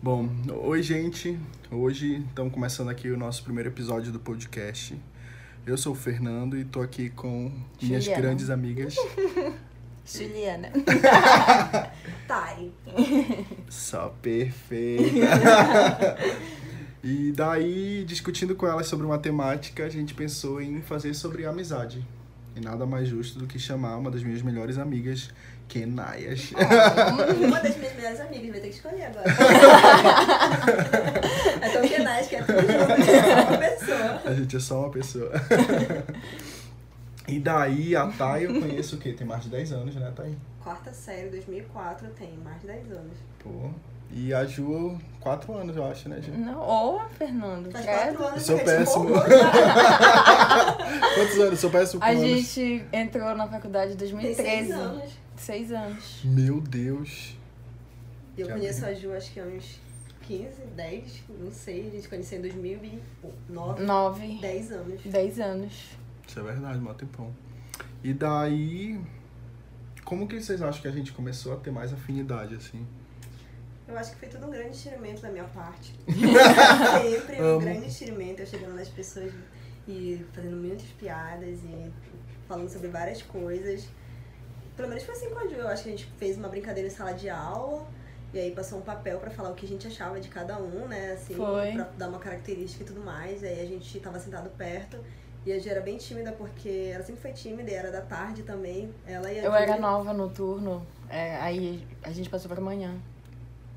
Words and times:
Bom, 0.00 0.28
oi 0.62 0.80
gente. 0.80 1.36
Hoje 1.72 2.24
estamos 2.28 2.52
começando 2.52 2.88
aqui 2.88 3.10
o 3.10 3.16
nosso 3.16 3.42
primeiro 3.42 3.68
episódio 3.68 4.12
do 4.12 4.20
podcast. 4.20 4.96
Eu 5.66 5.76
sou 5.76 5.92
o 5.92 5.96
Fernando 5.96 6.56
e 6.56 6.64
tô 6.64 6.80
aqui 6.80 7.10
com 7.10 7.50
minhas 7.82 8.04
Juliana. 8.04 8.22
grandes 8.22 8.48
amigas. 8.48 8.94
Juliana. 10.06 10.70
Tari. 12.28 12.72
Só 13.68 14.14
perfeita. 14.22 16.16
e 17.02 17.32
daí, 17.32 18.04
discutindo 18.06 18.54
com 18.54 18.68
elas 18.68 18.86
sobre 18.86 19.04
matemática, 19.04 19.84
a 19.84 19.88
gente 19.88 20.14
pensou 20.14 20.62
em 20.62 20.80
fazer 20.80 21.12
sobre 21.12 21.44
amizade. 21.44 22.06
E 22.58 22.60
nada 22.60 22.84
mais 22.84 23.06
justo 23.06 23.38
do 23.38 23.46
que 23.46 23.56
chamar 23.56 23.96
uma 23.96 24.10
das 24.10 24.24
minhas 24.24 24.42
melhores 24.42 24.78
amigas, 24.78 25.30
Kenaias. 25.68 26.50
Uma 27.38 27.60
das 27.60 27.76
minhas 27.76 27.94
melhores 27.94 28.18
amigas, 28.20 28.50
vai 28.50 28.60
ter 28.60 28.68
que 28.68 28.74
escolher 28.74 29.04
agora. 29.04 29.30
é 31.62 31.68
tão 31.68 31.88
penais 31.88 32.26
que 32.26 32.34
é 32.34 32.42
tudo 32.42 32.60
junto, 32.60 33.10
é 33.10 33.42
uma 33.42 33.58
pessoa. 33.58 34.22
A 34.24 34.34
gente 34.34 34.56
é 34.56 34.58
só 34.58 34.80
uma 34.80 34.90
pessoa. 34.90 35.30
e 37.28 37.38
daí, 37.38 37.94
a 37.94 38.08
Thay 38.08 38.46
eu 38.46 38.60
conheço 38.60 38.96
o 38.96 38.98
quê? 38.98 39.12
Tem 39.12 39.24
mais 39.24 39.44
de 39.44 39.50
10 39.50 39.70
anos, 39.72 39.94
né, 39.94 40.12
Thay? 40.16 40.36
Quarta 40.60 40.92
série, 40.92 41.28
2004, 41.28 42.08
eu 42.08 42.14
tenho 42.14 42.40
mais 42.42 42.60
de 42.60 42.66
10 42.66 42.90
anos. 42.90 43.18
Pô. 43.38 43.70
E 44.10 44.32
a 44.32 44.44
Ju, 44.46 44.96
4 45.20 45.52
anos, 45.54 45.76
eu 45.76 45.84
acho, 45.84 46.08
né, 46.08 46.20
Ju? 46.22 46.32
Não, 46.32 46.58
ô, 46.60 47.00
Fernando. 47.10 47.70
Faz 47.70 47.84
credo. 47.84 48.16
4 48.16 48.26
anos 48.26 48.48
Eu 48.48 48.56
sou 48.56 48.56
a 48.56 48.64
péssimo. 48.64 49.08
Quantos 51.14 51.38
anos? 51.38 51.60
Sou 51.60 51.70
péssimo 51.70 52.02
A 52.02 52.08
anos. 52.08 52.22
gente 52.22 52.84
entrou 52.92 53.34
na 53.36 53.46
faculdade 53.46 53.92
em 53.92 53.96
Tem 53.96 54.08
2013. 54.10 54.68
6 54.68 54.70
anos. 54.72 55.12
Seis 55.36 55.72
anos. 55.72 56.20
Meu 56.24 56.60
Deus. 56.60 57.36
Eu 58.36 58.46
Que 58.46 58.52
conheço 58.54 58.84
a 58.86 58.94
Ju 58.94 59.12
acho 59.12 59.32
que 59.32 59.40
há 59.40 59.44
uns 59.44 59.80
15, 60.22 60.46
10, 60.76 61.22
não 61.40 61.52
sei. 61.52 61.88
A 61.88 61.90
gente 61.90 62.08
conheceu 62.08 62.38
em 62.38 62.42
2009, 62.42 63.82
Nove. 63.84 64.38
10 64.40 64.72
anos. 64.72 65.00
Dez 65.04 65.40
anos. 65.40 65.72
Isso 66.26 66.38
é 66.38 66.42
verdade, 66.42 66.78
mó 66.80 66.92
tempão. 66.92 67.32
E 68.02 68.12
daí, 68.12 69.00
como 70.04 70.26
que 70.26 70.40
vocês 70.40 70.62
acham 70.62 70.82
que 70.82 70.88
a 70.88 70.92
gente 70.92 71.12
começou 71.12 71.52
a 71.52 71.56
ter 71.56 71.70
mais 71.70 71.92
afinidade, 71.92 72.54
assim? 72.54 72.86
Eu 73.88 73.96
acho 73.98 74.10
que 74.12 74.18
foi 74.18 74.28
tudo 74.28 74.46
um 74.46 74.50
grande 74.50 74.76
estiramento 74.76 75.22
da 75.22 75.30
minha 75.30 75.44
parte. 75.44 75.94
Sempre 77.02 77.40
um 77.42 77.44
Amo. 77.52 77.60
grande 77.60 77.86
estiramento, 77.88 78.42
eu 78.42 78.46
chegando 78.46 78.74
nas 78.74 78.88
pessoas 78.88 79.32
e 79.86 80.24
fazendo 80.34 80.56
muitas 80.56 80.86
piadas 80.88 81.58
e 81.64 81.90
falando 82.46 82.68
sobre 82.68 82.88
várias 82.88 83.22
coisas. 83.22 83.88
Pelo 84.76 84.88
menos 84.88 85.04
foi 85.04 85.14
assim 85.14 85.30
com 85.30 85.38
a 85.38 85.46
Ju. 85.46 85.54
Eu 85.54 85.68
acho 85.68 85.82
que 85.84 85.88
a 85.88 85.92
gente 85.92 86.06
fez 86.18 86.36
uma 86.36 86.48
brincadeira 86.48 86.86
em 86.88 86.92
sala 86.92 87.12
de 87.14 87.30
aula 87.30 87.86
e 88.32 88.38
aí 88.38 88.50
passou 88.50 88.78
um 88.78 88.82
papel 88.82 89.18
pra 89.18 89.30
falar 89.30 89.50
o 89.50 89.54
que 89.54 89.64
a 89.64 89.68
gente 89.68 89.86
achava 89.86 90.20
de 90.20 90.28
cada 90.28 90.58
um, 90.58 90.86
né? 90.86 91.12
Assim, 91.12 91.34
Foi. 91.34 91.72
pra 91.72 91.84
dar 91.96 92.08
uma 92.08 92.18
característica 92.18 92.84
e 92.84 92.86
tudo 92.86 93.00
mais. 93.00 93.42
Aí 93.42 93.60
a 93.62 93.66
gente 93.66 93.98
tava 94.00 94.18
sentado 94.20 94.50
perto. 94.50 94.98
E 95.46 95.52
a 95.52 95.58
Ju 95.58 95.70
era 95.70 95.80
bem 95.80 95.96
tímida 95.96 96.30
porque 96.32 96.90
ela 96.92 97.02
sempre 97.02 97.22
foi 97.22 97.32
tímida 97.32 97.70
e 97.70 97.74
era 97.74 97.90
da 97.90 98.02
tarde 98.02 98.42
também. 98.42 98.92
Ela 99.06 99.32
e 99.32 99.40
a 99.40 99.44
Eu 99.44 99.50
Ju- 99.50 99.56
era 99.56 99.78
nova 99.78 100.12
no 100.12 100.28
turno. 100.28 100.86
é, 101.08 101.36
aí 101.36 101.86
a 102.02 102.10
gente 102.12 102.28
passou 102.28 102.50
pra 102.50 102.60
manhã. 102.60 102.94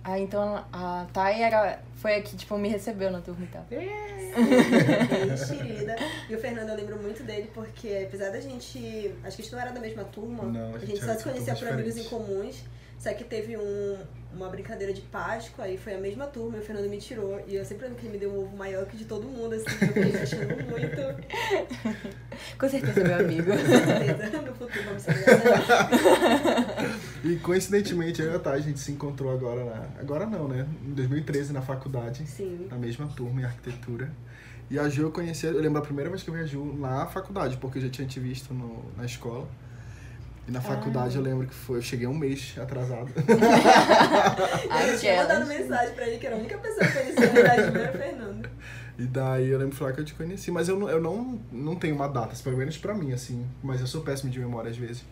Aí 0.04 0.24
então 0.24 0.66
a 0.74 1.06
Thay 1.14 1.44
era, 1.44 1.80
foi 1.96 2.16
a 2.16 2.22
que 2.22 2.36
tipo, 2.36 2.58
me 2.58 2.70
recebeu 2.70 3.12
na 3.12 3.22
turma 3.22 3.46
e 3.46 3.48
tal. 3.48 3.66
enxerida. 5.34 5.96
E 6.30 6.36
o 6.36 6.40
Fernando, 6.40 6.70
eu 6.70 6.76
lembro 6.76 6.98
muito 6.98 7.24
dele 7.24 7.50
porque, 7.54 8.06
apesar 8.08 8.32
da 8.32 8.40
gente. 8.40 9.14
Acho 9.24 9.36
que 9.36 9.42
a 9.42 9.46
gente 9.46 9.52
não 9.54 9.60
era 9.60 9.72
da 9.72 9.80
mesma 9.80 10.04
turma. 10.06 10.44
Não, 10.44 10.74
a 10.74 10.76
a 10.76 10.80
gente 10.80 10.88
gente 10.92 11.04
era 11.04 11.14
só 11.14 11.20
se 11.20 11.24
conhecia 11.24 11.56
por 11.56 11.68
amigos 11.68 11.98
em 11.98 12.04
comuns. 12.06 12.64
Só 12.98 13.12
que 13.14 13.24
teve 13.24 13.58
um, 13.58 13.98
uma 14.32 14.48
brincadeira 14.48 14.94
de 14.94 15.02
Páscoa, 15.02 15.66
aí 15.66 15.76
foi 15.76 15.96
a 15.96 15.98
mesma 15.98 16.28
turma 16.28 16.58
e 16.58 16.60
o 16.60 16.64
Fernando 16.64 16.88
me 16.88 17.00
tirou. 17.00 17.44
E 17.48 17.56
eu 17.56 17.66
sempre 17.66 17.86
lembro 17.86 18.00
que 18.00 18.06
ele 18.06 18.14
me 18.14 18.20
deu 18.20 18.32
um 18.32 18.44
ovo 18.44 18.56
maior 18.56 18.86
que 18.86 18.96
de 18.96 19.06
todo 19.06 19.24
mundo, 19.26 19.56
assim. 19.56 19.66
Eu 19.82 19.88
fiquei 19.88 20.22
achando 20.22 20.64
muito. 20.70 21.02
Com 22.60 22.70
certeza, 22.70 23.04
meu 23.04 23.20
amigo. 23.20 23.52
Com 23.52 23.58
certeza, 23.58 24.42
no 24.44 24.54
futuro 24.54 24.84
vamos 24.86 25.02
ser. 25.02 25.14
E 27.24 27.36
coincidentemente, 27.38 28.22
eu 28.22 28.32
e 28.32 28.36
a 28.36 28.40
Thay, 28.40 28.56
a 28.56 28.60
gente 28.60 28.80
se 28.80 28.92
encontrou 28.92 29.32
agora 29.32 29.64
na... 29.64 30.00
Agora 30.00 30.26
não, 30.26 30.48
né? 30.48 30.66
Em 30.84 30.94
2013, 30.94 31.54
na 31.54 31.62
faculdade. 31.62 32.26
Sim. 32.28 32.68
Na 32.70 32.78
mesma 32.78 33.08
turma, 33.08 33.42
em 33.42 33.44
arquitetura. 33.44 34.12
E 34.70 34.80
a 34.80 34.90
Ju 34.90 35.04
eu 35.04 35.12
conheci... 35.12 35.46
Eu 35.46 35.60
lembro 35.62 35.80
a 35.80 35.84
primeira 35.84 36.10
vez 36.10 36.24
que 36.24 36.30
eu 36.30 36.34
vi 36.34 36.40
a 36.40 36.46
Ju 36.46 36.76
na 36.80 37.06
faculdade, 37.06 37.58
porque 37.58 37.78
eu 37.78 37.84
já 37.84 37.90
tinha 37.90 38.08
te 38.08 38.20
visto 38.20 38.54
no, 38.54 38.86
na 38.98 39.06
escola. 39.06 39.48
E 40.48 40.52
na 40.52 40.62
faculdade 40.62 41.16
eu 41.16 41.22
lembro 41.22 41.46
que 41.46 41.54
foi... 41.54 41.78
Eu 41.78 41.82
cheguei 41.84 42.08
um 42.08 42.18
mês 42.18 42.56
atrasado. 42.58 43.12
Eu 44.88 45.00
tinha 45.00 45.22
mandado 45.22 45.46
mensagem 45.46 45.94
pra 45.94 46.08
ele 46.08 46.18
que 46.18 46.26
era 46.26 46.36
a 46.36 46.40
única 46.40 46.58
pessoa 46.58 46.88
que 46.88 46.94
conhecia 46.94 47.30
a 47.30 47.34
verdade 47.34 47.62
era 47.62 47.90
o 47.90 47.98
Fernando. 47.98 48.50
E 48.98 49.06
daí 49.06 49.50
eu 49.50 49.58
lembro 49.58 49.74
de 49.74 49.80
falar 49.80 49.94
que 49.94 50.02
eu 50.02 50.06
te 50.06 50.14
conheci, 50.14 50.52
mas 50.52 50.68
eu 50.68 50.78
não, 50.78 50.90
eu 50.90 51.02
não, 51.02 51.40
não 51.52 51.76
tenho 51.76 51.96
uma 51.96 52.08
data, 52.08 52.36
pelo 52.44 52.58
menos 52.58 52.78
pra 52.78 52.94
mim, 52.94 53.14
assim. 53.14 53.48
Mas 53.64 53.80
eu 53.82 53.88
sou 53.88 54.02
péssimo 54.02 54.32
de 54.32 54.40
memória 54.40 54.70
às 54.70 54.78
vezes. 54.78 55.04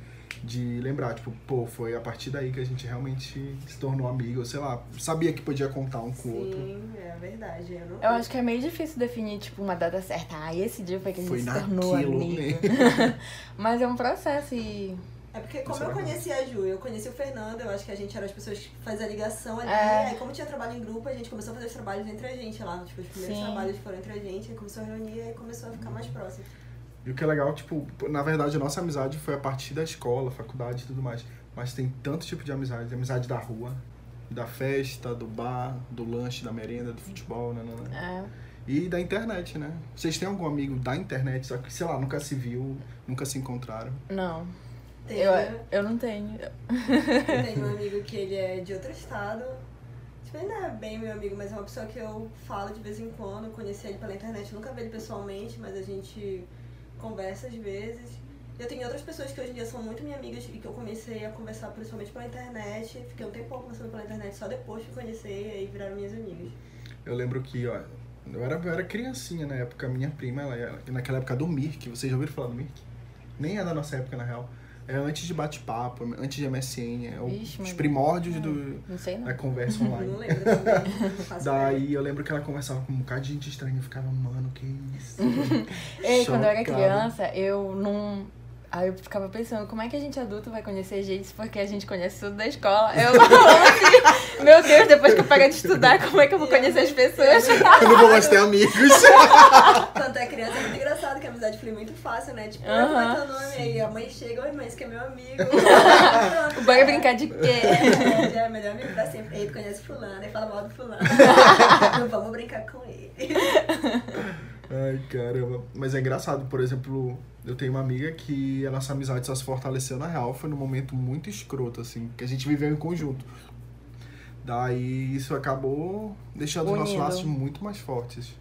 De 0.44 0.80
lembrar, 0.80 1.16
tipo, 1.16 1.32
pô, 1.46 1.66
foi 1.66 1.96
a 1.96 2.00
partir 2.00 2.30
daí 2.30 2.52
que 2.52 2.60
a 2.60 2.64
gente 2.64 2.88
realmente 2.88 3.58
se 3.68 3.78
tornou 3.78 4.08
amigo, 4.08 4.40
ou 4.40 4.46
sei 4.46 4.60
lá, 4.60 4.82
sabia 4.98 5.34
que 5.34 5.42
podia 5.42 5.68
contar 5.68 6.02
um 6.02 6.14
com 6.14 6.30
o 6.30 6.38
outro. 6.38 6.58
Sim, 6.58 6.92
é 6.98 7.18
verdade. 7.20 7.74
Eu, 7.74 7.86
não... 7.88 7.96
Eu 8.02 8.10
acho 8.12 8.30
que 8.30 8.38
é 8.38 8.42
meio 8.42 8.62
difícil 8.62 8.98
definir, 8.98 9.40
tipo, 9.40 9.62
uma 9.62 9.76
data 9.76 10.02
certa. 10.02 10.36
Ah, 10.38 10.56
esse 10.56 10.82
dia 10.82 11.00
foi 11.00 11.12
que 11.14 11.20
a 11.20 11.24
gente 11.24 11.30
Foi 11.30 11.40
se 11.40 11.46
tornou 11.46 11.96
amigo. 11.96 12.60
Mas 13.58 13.82
é 13.82 13.88
um 13.88 13.96
processo 13.96 14.56
e. 14.56 14.98
É 15.34 15.40
porque 15.40 15.60
como 15.60 15.84
eu 15.84 15.92
conheci 15.92 16.32
a 16.32 16.44
Ju, 16.46 16.66
eu 16.66 16.80
conheci 16.80 17.08
o 17.08 17.12
Fernando, 17.12 17.62
eu 17.62 17.70
acho 17.70 17.86
que 17.86 17.92
a 17.92 17.96
gente 17.96 18.16
era 18.18 18.26
as 18.26 18.32
pessoas 18.32 18.58
que 18.58 18.72
faziam 18.84 19.08
a 19.08 19.12
ligação 19.12 19.60
ali. 19.60 19.70
É. 19.70 20.08
Aí 20.08 20.16
como 20.16 20.32
tinha 20.32 20.48
trabalho 20.48 20.76
em 20.76 20.82
grupo, 20.82 21.08
a 21.08 21.14
gente 21.14 21.30
começou 21.30 21.52
a 21.52 21.56
fazer 21.56 21.68
os 21.68 21.74
trabalhos 21.74 22.08
entre 22.08 22.26
a 22.26 22.36
gente 22.36 22.64
lá. 22.64 22.84
Tipo, 22.86 23.02
os 23.02 23.08
primeiros 23.08 23.38
Sim. 23.38 23.44
trabalhos 23.44 23.78
foram 23.78 23.98
entre 23.98 24.12
a 24.12 24.18
gente, 24.18 24.50
aí 24.50 24.58
começou 24.58 24.82
a 24.82 24.86
reunir 24.88 25.30
e 25.30 25.34
começou 25.34 25.70
a 25.70 25.72
ficar 25.74 25.92
mais 25.92 26.08
próximo. 26.08 26.46
E 27.06 27.12
o 27.12 27.16
que 27.16 27.24
é 27.24 27.28
legal, 27.28 27.54
tipo, 27.54 27.88
na 28.10 28.22
verdade 28.22 28.56
a 28.56 28.60
nossa 28.60 28.82
amizade 28.82 29.18
foi 29.18 29.34
a 29.34 29.38
partir 29.38 29.74
da 29.74 29.84
escola, 29.84 30.30
faculdade 30.32 30.84
e 30.84 30.88
tudo 30.88 31.02
mais. 31.02 31.26
Mas 31.56 31.74
tem 31.74 31.94
tanto 32.04 32.26
tipo 32.26 32.44
de 32.44 32.52
amizade, 32.52 32.88
tem 32.88 32.96
amizade 32.96 33.28
da 33.28 33.38
rua, 33.38 33.76
da 34.30 34.46
festa, 34.46 35.16
do 35.16 35.26
bar, 35.26 35.78
do 35.90 36.10
lanche, 36.10 36.44
da 36.44 36.52
merenda, 36.52 36.94
do 36.94 37.02
futebol, 37.02 37.54
né? 37.54 37.64
né, 37.64 37.76
né. 37.90 38.26
É. 38.26 38.50
E 38.72 38.88
da 38.88 39.00
internet, 39.00 39.58
né? 39.58 39.72
Vocês 39.96 40.18
têm 40.18 40.28
algum 40.28 40.46
amigo 40.46 40.76
da 40.76 40.96
internet, 40.96 41.48
só 41.48 41.58
que, 41.58 41.74
sei 41.74 41.88
lá, 41.88 42.00
nunca 42.00 42.20
se 42.20 42.36
viu, 42.36 42.78
nunca 43.08 43.26
se 43.26 43.38
encontraram? 43.40 43.92
Não. 44.10 44.46
Tem, 45.08 45.18
Eu, 45.18 45.34
eu 45.72 45.84
não 45.84 45.98
tenho. 45.98 46.38
eu 46.40 47.44
tenho 47.44 47.66
um 47.66 47.72
amigo 47.74 48.04
que 48.04 48.16
ele 48.16 48.36
é 48.36 48.60
de 48.60 48.74
outro 48.74 48.92
estado. 48.92 49.44
Tipo, 50.24 50.38
ele 50.38 50.48
não 50.48 50.66
é 50.66 50.70
bem 50.70 51.00
meu 51.00 51.12
amigo, 51.12 51.36
mas 51.36 51.52
é 51.52 51.56
uma 51.56 51.64
pessoa 51.64 51.88
que 51.88 51.98
eu 51.98 52.30
falo 52.46 52.72
de 52.72 52.80
vez 52.80 53.00
em 53.00 53.10
quando. 53.12 53.46
Eu 53.46 53.52
conheci 53.52 53.88
ele 53.88 53.98
pela 53.98 54.14
internet, 54.14 54.54
nunca 54.54 54.72
vi 54.72 54.82
ele 54.82 54.92
pessoalmente, 54.92 55.60
mas 55.60 55.76
a 55.76 55.82
gente 55.82 56.46
conversa 57.00 57.48
às 57.48 57.56
vezes. 57.56 58.20
Eu 58.60 58.68
tenho 58.68 58.84
outras 58.84 59.02
pessoas 59.02 59.32
que 59.32 59.40
hoje 59.40 59.52
em 59.52 59.54
dia 59.54 59.66
são 59.66 59.82
muito 59.82 60.04
minhas 60.04 60.20
amigas 60.20 60.44
e 60.46 60.58
que 60.58 60.66
eu 60.66 60.74
comecei 60.74 61.26
a 61.26 61.32
conversar 61.32 61.70
principalmente 61.70 62.12
pela 62.12 62.26
internet. 62.26 63.06
Fiquei 63.10 63.26
um 63.26 63.32
tempo 63.32 63.58
conversando 63.58 63.90
pela 63.90 64.04
internet 64.04 64.36
só 64.36 64.48
depois 64.48 64.84
que 64.84 64.92
conhecer 64.92 65.64
e 65.64 65.66
viraram 65.68 65.96
minhas 65.96 66.14
amigas. 66.14 66.52
Eu 67.06 67.16
lembro 67.16 67.42
que, 67.42 67.66
ó, 67.68 67.82
eu 68.32 68.44
era, 68.44 68.56
eu 68.56 68.74
era 68.74 68.84
criancinha 68.84 69.48
na 69.48 69.56
época, 69.56 69.88
minha 69.88 70.10
prima, 70.10 70.42
ela 70.42 70.56
era 70.56 70.80
naquela 70.88 71.20
época 71.20 71.36
do 71.36 71.48
Mirk, 71.48 71.90
vocês 71.90 72.12
já 72.12 72.18
ouviram 72.18 72.34
falar 72.34 72.50
do 72.50 72.56
Mirk? 72.56 72.72
Nem 73.40 73.58
é 73.58 73.64
da 73.64 73.74
nossa 73.74 73.96
época, 73.96 74.18
na 74.18 74.26
real. 74.26 74.50
É 74.92 74.96
antes 74.96 75.28
de 75.28 75.34
bate-papo, 75.36 76.04
antes 76.18 76.38
de 76.38 76.46
MSN, 76.48 77.08
é 77.16 77.22
o- 77.22 77.28
Vixe, 77.28 77.62
os 77.62 77.72
primórdios 77.74 78.36
É, 78.38 78.40
do, 78.40 78.82
Não 78.90 78.98
sei 78.98 79.20
não. 79.20 79.26
da 79.26 79.34
conversa 79.36 79.84
Não 79.84 79.92
online. 79.94 80.16
lembro. 80.18 80.44
Não 80.46 81.26
faço 81.26 81.42
ideia. 81.48 81.62
Daí 81.62 81.94
eu 81.94 82.02
lembro 82.02 82.24
que 82.24 82.32
ela 82.32 82.42
conversava 82.42 82.82
com 82.82 82.94
um 82.94 82.96
bocado 82.98 83.22
de 83.22 83.34
gente 83.34 83.50
estranha, 83.50 83.76
eu 83.78 83.84
ficava, 83.84 84.08
mano, 84.12 84.50
que 84.56 84.66
isso? 84.98 85.22
Ei, 86.04 86.26
quando 86.26 86.44
eu 86.44 86.50
era 86.50 86.64
criança, 86.64 87.28
eu 87.36 87.76
não. 87.76 88.26
Aí 88.72 88.88
eu 88.88 88.94
ficava 88.94 89.28
pensando, 89.30 89.66
como 89.66 89.82
é 89.82 89.90
que 89.90 89.96
a 89.96 90.00
gente 90.00 90.20
adulto 90.20 90.52
vai 90.52 90.62
conhecer 90.62 91.02
gente 91.02 91.34
porque 91.34 91.60
a 91.60 91.66
gente 91.66 91.88
conhece 91.88 92.20
tudo 92.20 92.36
da 92.36 92.46
escola? 92.46 92.94
Eu 92.96 93.10
assim, 93.20 94.44
meu 94.44 94.62
Deus, 94.62 94.88
depois 94.88 95.16
que 95.16 95.22
eu 95.22 95.24
parar 95.24 95.48
de 95.48 95.56
estudar, 95.56 96.00
como 96.00 96.22
é 96.22 96.28
que 96.28 96.36
eu 96.36 96.40
vou 96.40 96.48
conhecer 96.48 96.82
as 96.82 96.92
pessoas? 96.92 97.48
Eu 97.48 97.90
não 97.90 97.98
vou 97.98 98.10
mais 98.10 98.28
ter 98.28 98.38
amigos. 98.38 98.72
Quando 99.94 100.18
é 100.18 100.26
criança 100.28 100.56
é 100.56 100.62
muito 100.62 100.76
engraçado, 100.76 101.20
que 101.20 101.26
a 101.26 101.32
amizade 101.32 101.58
flui 101.58 101.72
muito 101.72 101.94
fácil, 101.94 102.36
né? 102.36 102.48
Tipo, 102.48 102.70
Aham. 102.70 102.88
como 102.88 103.00
é 103.00 103.16
teu 103.16 103.28
nome? 103.28 103.56
Aí 103.58 103.82
a 103.82 103.90
mãe 103.90 104.08
chega, 104.08 104.44
oi 104.44 104.52
mãe, 104.52 104.68
esse 104.68 104.78
que 104.78 104.84
é 104.84 104.88
meu 104.88 105.02
amigo. 105.02 105.44
Bora 106.64 106.86
brincar 106.86 107.16
de 107.16 107.26
quê? 107.26 107.36
É, 107.64 108.30
já 108.30 108.42
é 108.42 108.50
melhor 108.50 108.74
amigo 108.74 108.94
pra 108.94 109.08
sempre. 109.08 109.36
Aí 109.36 109.48
tu 109.48 109.54
conhece 109.54 109.82
fulano, 109.82 110.22
aí 110.22 110.30
fala 110.30 110.46
mal 110.46 110.64
do 110.66 110.70
fulano. 110.70 111.02
Não 112.00 112.08
vamos 112.08 112.32
brincar 112.32 112.62
com 112.72 112.86
ele. 112.86 113.12
Ai, 114.70 115.00
caramba. 115.10 115.64
Mas 115.74 115.96
é 115.96 116.00
engraçado, 116.00 116.46
por 116.46 116.60
exemplo, 116.62 117.18
eu 117.46 117.56
tenho 117.56 117.72
uma 117.72 117.80
amiga 117.80 118.12
que 118.12 118.66
a 118.66 118.72
nossa 118.72 118.94
amizade 118.94 119.26
só 119.26 119.34
se 119.34 119.44
fortaleceu 119.44 119.98
na 119.98 120.08
real, 120.08 120.34
foi 120.34 120.50
num 120.50 120.58
momento 120.58 120.96
muito 120.96 121.30
escroto, 121.30 121.82
assim, 121.82 122.10
que 122.18 122.24
a 122.24 122.28
gente 122.28 122.48
viveu 122.48 122.72
em 122.72 122.76
conjunto. 122.76 123.26
Daí 124.44 125.16
isso 125.16 125.36
acabou 125.36 126.16
deixando 126.36 126.72
os 126.72 126.78
nossos 126.78 126.96
Unido. 126.96 127.04
laços 127.04 127.24
muito 127.24 127.64
mais 127.64 127.78
fortes. 127.78 128.34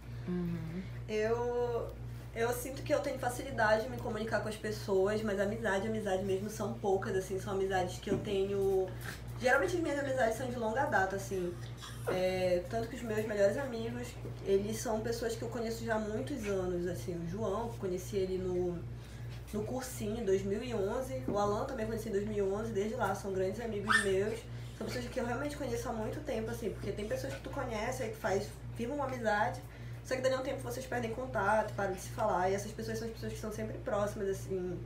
Eu, 1.07 1.87
eu 2.35 2.51
sinto 2.51 2.81
que 2.83 2.93
eu 2.93 2.99
tenho 2.99 3.19
facilidade 3.19 3.85
em 3.87 3.89
me 3.89 3.97
comunicar 3.97 4.41
com 4.41 4.49
as 4.49 4.55
pessoas, 4.55 5.21
mas 5.21 5.39
amizade, 5.39 5.87
amizade 5.87 6.23
mesmo 6.23 6.49
são 6.49 6.73
poucas, 6.73 7.15
assim, 7.15 7.39
são 7.39 7.53
amizades 7.53 7.99
que 7.99 8.09
eu 8.09 8.17
tenho 8.19 8.87
Geralmente 9.41 9.75
as 9.75 9.81
minhas 9.81 9.99
amizades 9.99 10.37
são 10.37 10.49
de 10.49 10.55
longa 10.57 10.85
data, 10.85 11.15
assim. 11.15 11.53
É, 12.07 12.63
tanto 12.69 12.87
que 12.87 12.95
os 12.95 13.01
meus 13.01 13.25
melhores 13.25 13.57
amigos, 13.57 14.07
eles 14.45 14.77
são 14.77 14.99
pessoas 14.99 15.35
que 15.35 15.41
eu 15.41 15.49
conheço 15.49 15.85
já 15.85 15.95
há 15.95 15.99
muitos 15.99 16.45
anos, 16.45 16.87
assim. 16.87 17.15
O 17.15 17.29
João, 17.29 17.69
conheci 17.79 18.17
ele 18.17 18.37
no, 18.37 18.77
no 19.53 19.63
cursinho 19.63 20.19
em 20.19 20.25
2011. 20.25 21.23
O 21.27 21.37
Alan 21.37 21.65
também 21.65 21.85
conheci 21.85 22.09
em 22.09 22.11
2011, 22.11 22.73
desde 22.73 22.95
lá, 22.95 23.15
são 23.15 23.31
grandes 23.31 23.61
amigos 23.61 24.03
meus. 24.03 24.39
São 24.77 24.87
pessoas 24.87 25.05
que 25.07 25.19
eu 25.19 25.25
realmente 25.25 25.57
conheço 25.57 25.87
há 25.89 25.93
muito 25.93 26.19
tempo, 26.21 26.51
assim, 26.51 26.71
porque 26.71 26.91
tem 26.91 27.07
pessoas 27.07 27.33
que 27.33 27.41
tu 27.41 27.49
conhece, 27.49 28.03
aí 28.03 28.09
que 28.11 28.17
faz, 28.17 28.47
firma 28.75 28.95
uma 28.95 29.05
amizade, 29.05 29.61
só 30.05 30.15
que 30.15 30.21
dali 30.21 30.35
a 30.35 30.39
um 30.39 30.43
tempo 30.43 30.61
vocês 30.61 30.85
perdem 30.85 31.13
contato, 31.13 31.73
param 31.75 31.93
de 31.93 32.01
se 32.01 32.09
falar, 32.09 32.49
e 32.49 32.55
essas 32.55 32.71
pessoas 32.71 32.97
são 32.97 33.07
as 33.07 33.13
pessoas 33.13 33.33
que 33.33 33.39
são 33.39 33.51
sempre 33.51 33.77
próximas, 33.79 34.29
assim. 34.29 34.79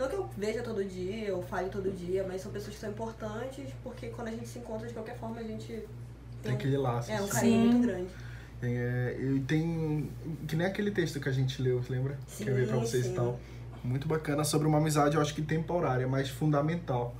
Não 0.00 0.08
que 0.08 0.14
eu 0.14 0.26
veja 0.34 0.62
todo 0.62 0.82
dia, 0.82 1.36
ou 1.36 1.42
fale 1.42 1.68
todo 1.68 1.92
dia, 1.92 2.24
mas 2.26 2.40
são 2.40 2.50
pessoas 2.50 2.74
que 2.74 2.80
são 2.80 2.88
importantes, 2.88 3.70
porque 3.82 4.06
quando 4.06 4.28
a 4.28 4.30
gente 4.30 4.48
se 4.48 4.58
encontra, 4.58 4.88
de 4.88 4.94
qualquer 4.94 5.14
forma, 5.18 5.38
a 5.38 5.42
gente 5.42 5.84
tem 6.42 6.54
aquele 6.54 6.78
laço. 6.78 7.12
É, 7.12 7.20
um 7.20 7.28
carinho 7.28 7.60
Sim. 7.60 7.68
muito 7.68 7.86
grande. 7.86 8.08
É, 8.62 9.18
e 9.20 9.40
tem. 9.40 10.10
Que 10.48 10.56
nem 10.56 10.66
aquele 10.66 10.90
texto 10.90 11.20
que 11.20 11.28
a 11.28 11.32
gente 11.32 11.60
leu, 11.60 11.82
lembra? 11.86 12.18
Sim, 12.26 12.44
que 12.44 12.50
eu 12.50 12.56
vi 12.56 12.64
pra 12.64 12.78
vocês 12.78 13.04
sim. 13.04 13.12
e 13.12 13.14
tal. 13.14 13.38
Muito 13.84 14.08
bacana 14.08 14.42
sobre 14.42 14.66
uma 14.66 14.78
amizade, 14.78 15.16
eu 15.16 15.20
acho 15.20 15.34
que 15.34 15.42
temporária, 15.42 16.08
mas 16.08 16.30
fundamental. 16.30 17.14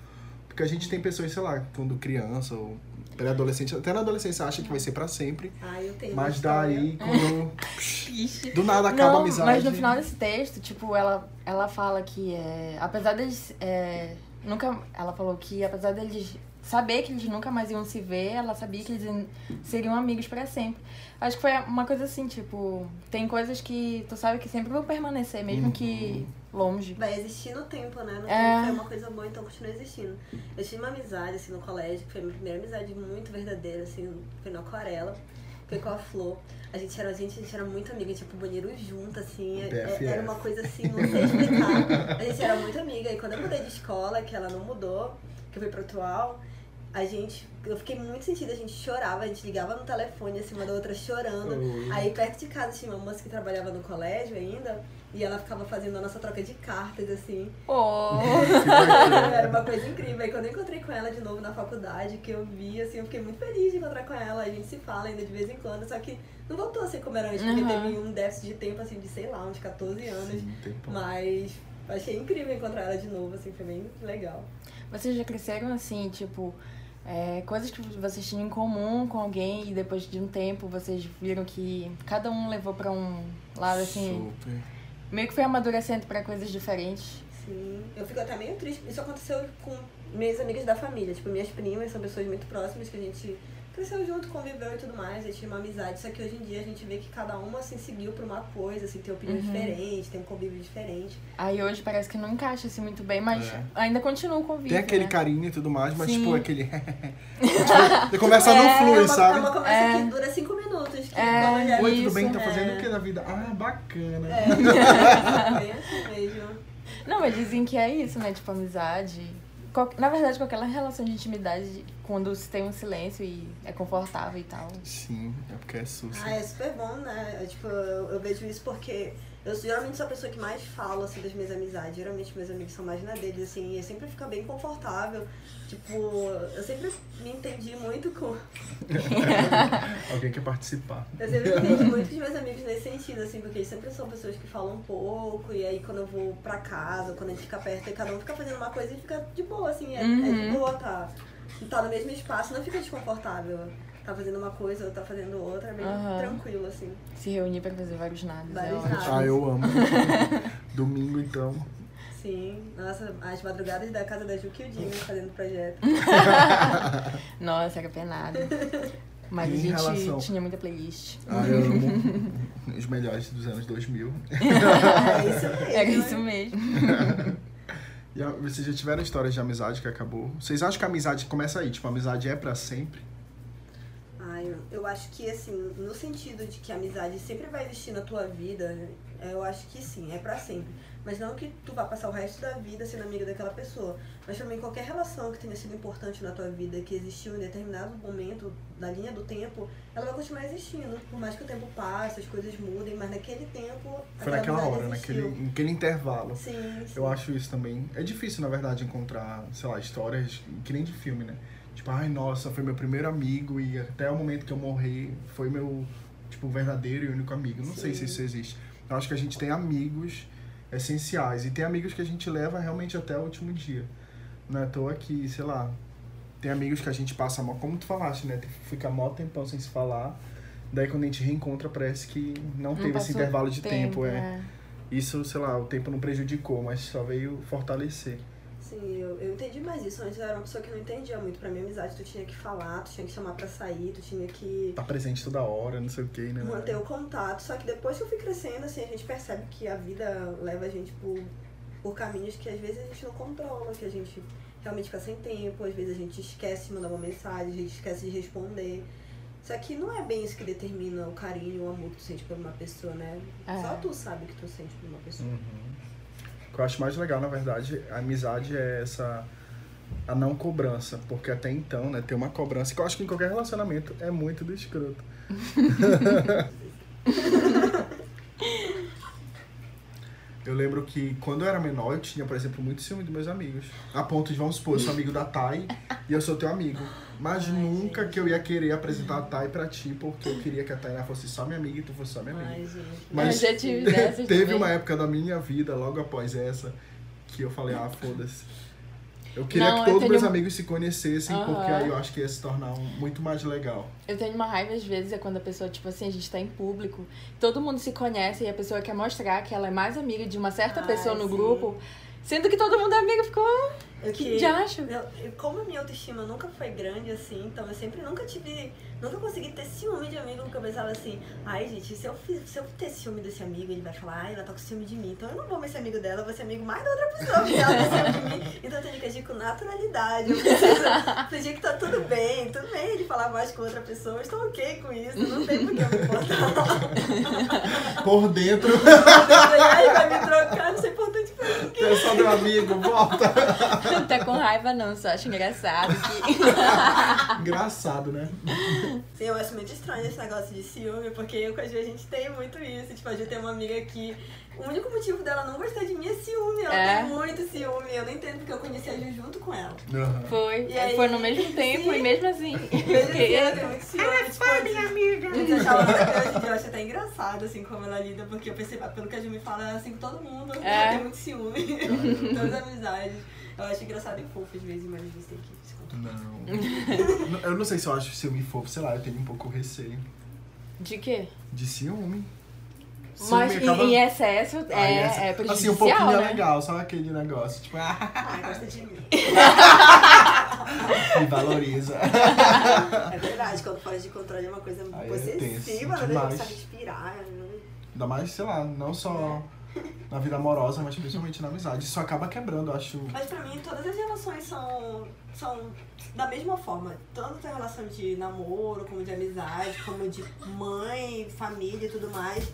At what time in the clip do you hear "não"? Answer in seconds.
9.12-9.19, 40.88-40.99, 44.49-44.61, 66.48-66.56, 102.19-102.31, 108.55-108.65, 117.06-117.21, 152.52-152.62, 191.19-191.35, 217.65-217.75, 224.49-224.61, 232.57-232.75, 232.75-232.77, 235.91-236.00, 240.71-240.79, 245.81-245.89, 253.05-253.12, 259.75-259.93, 270.14-270.37, 299.70-299.78, 325.37-325.47, 335.19-335.47, 340.73-340.79, 343.92-344.06, 344.72-344.94, 355.45-355.59, 358.05-358.12, 377.31-377.40, 377.59-377.64, 395.89-395.99, 397.37-397.47, 398.65-398.95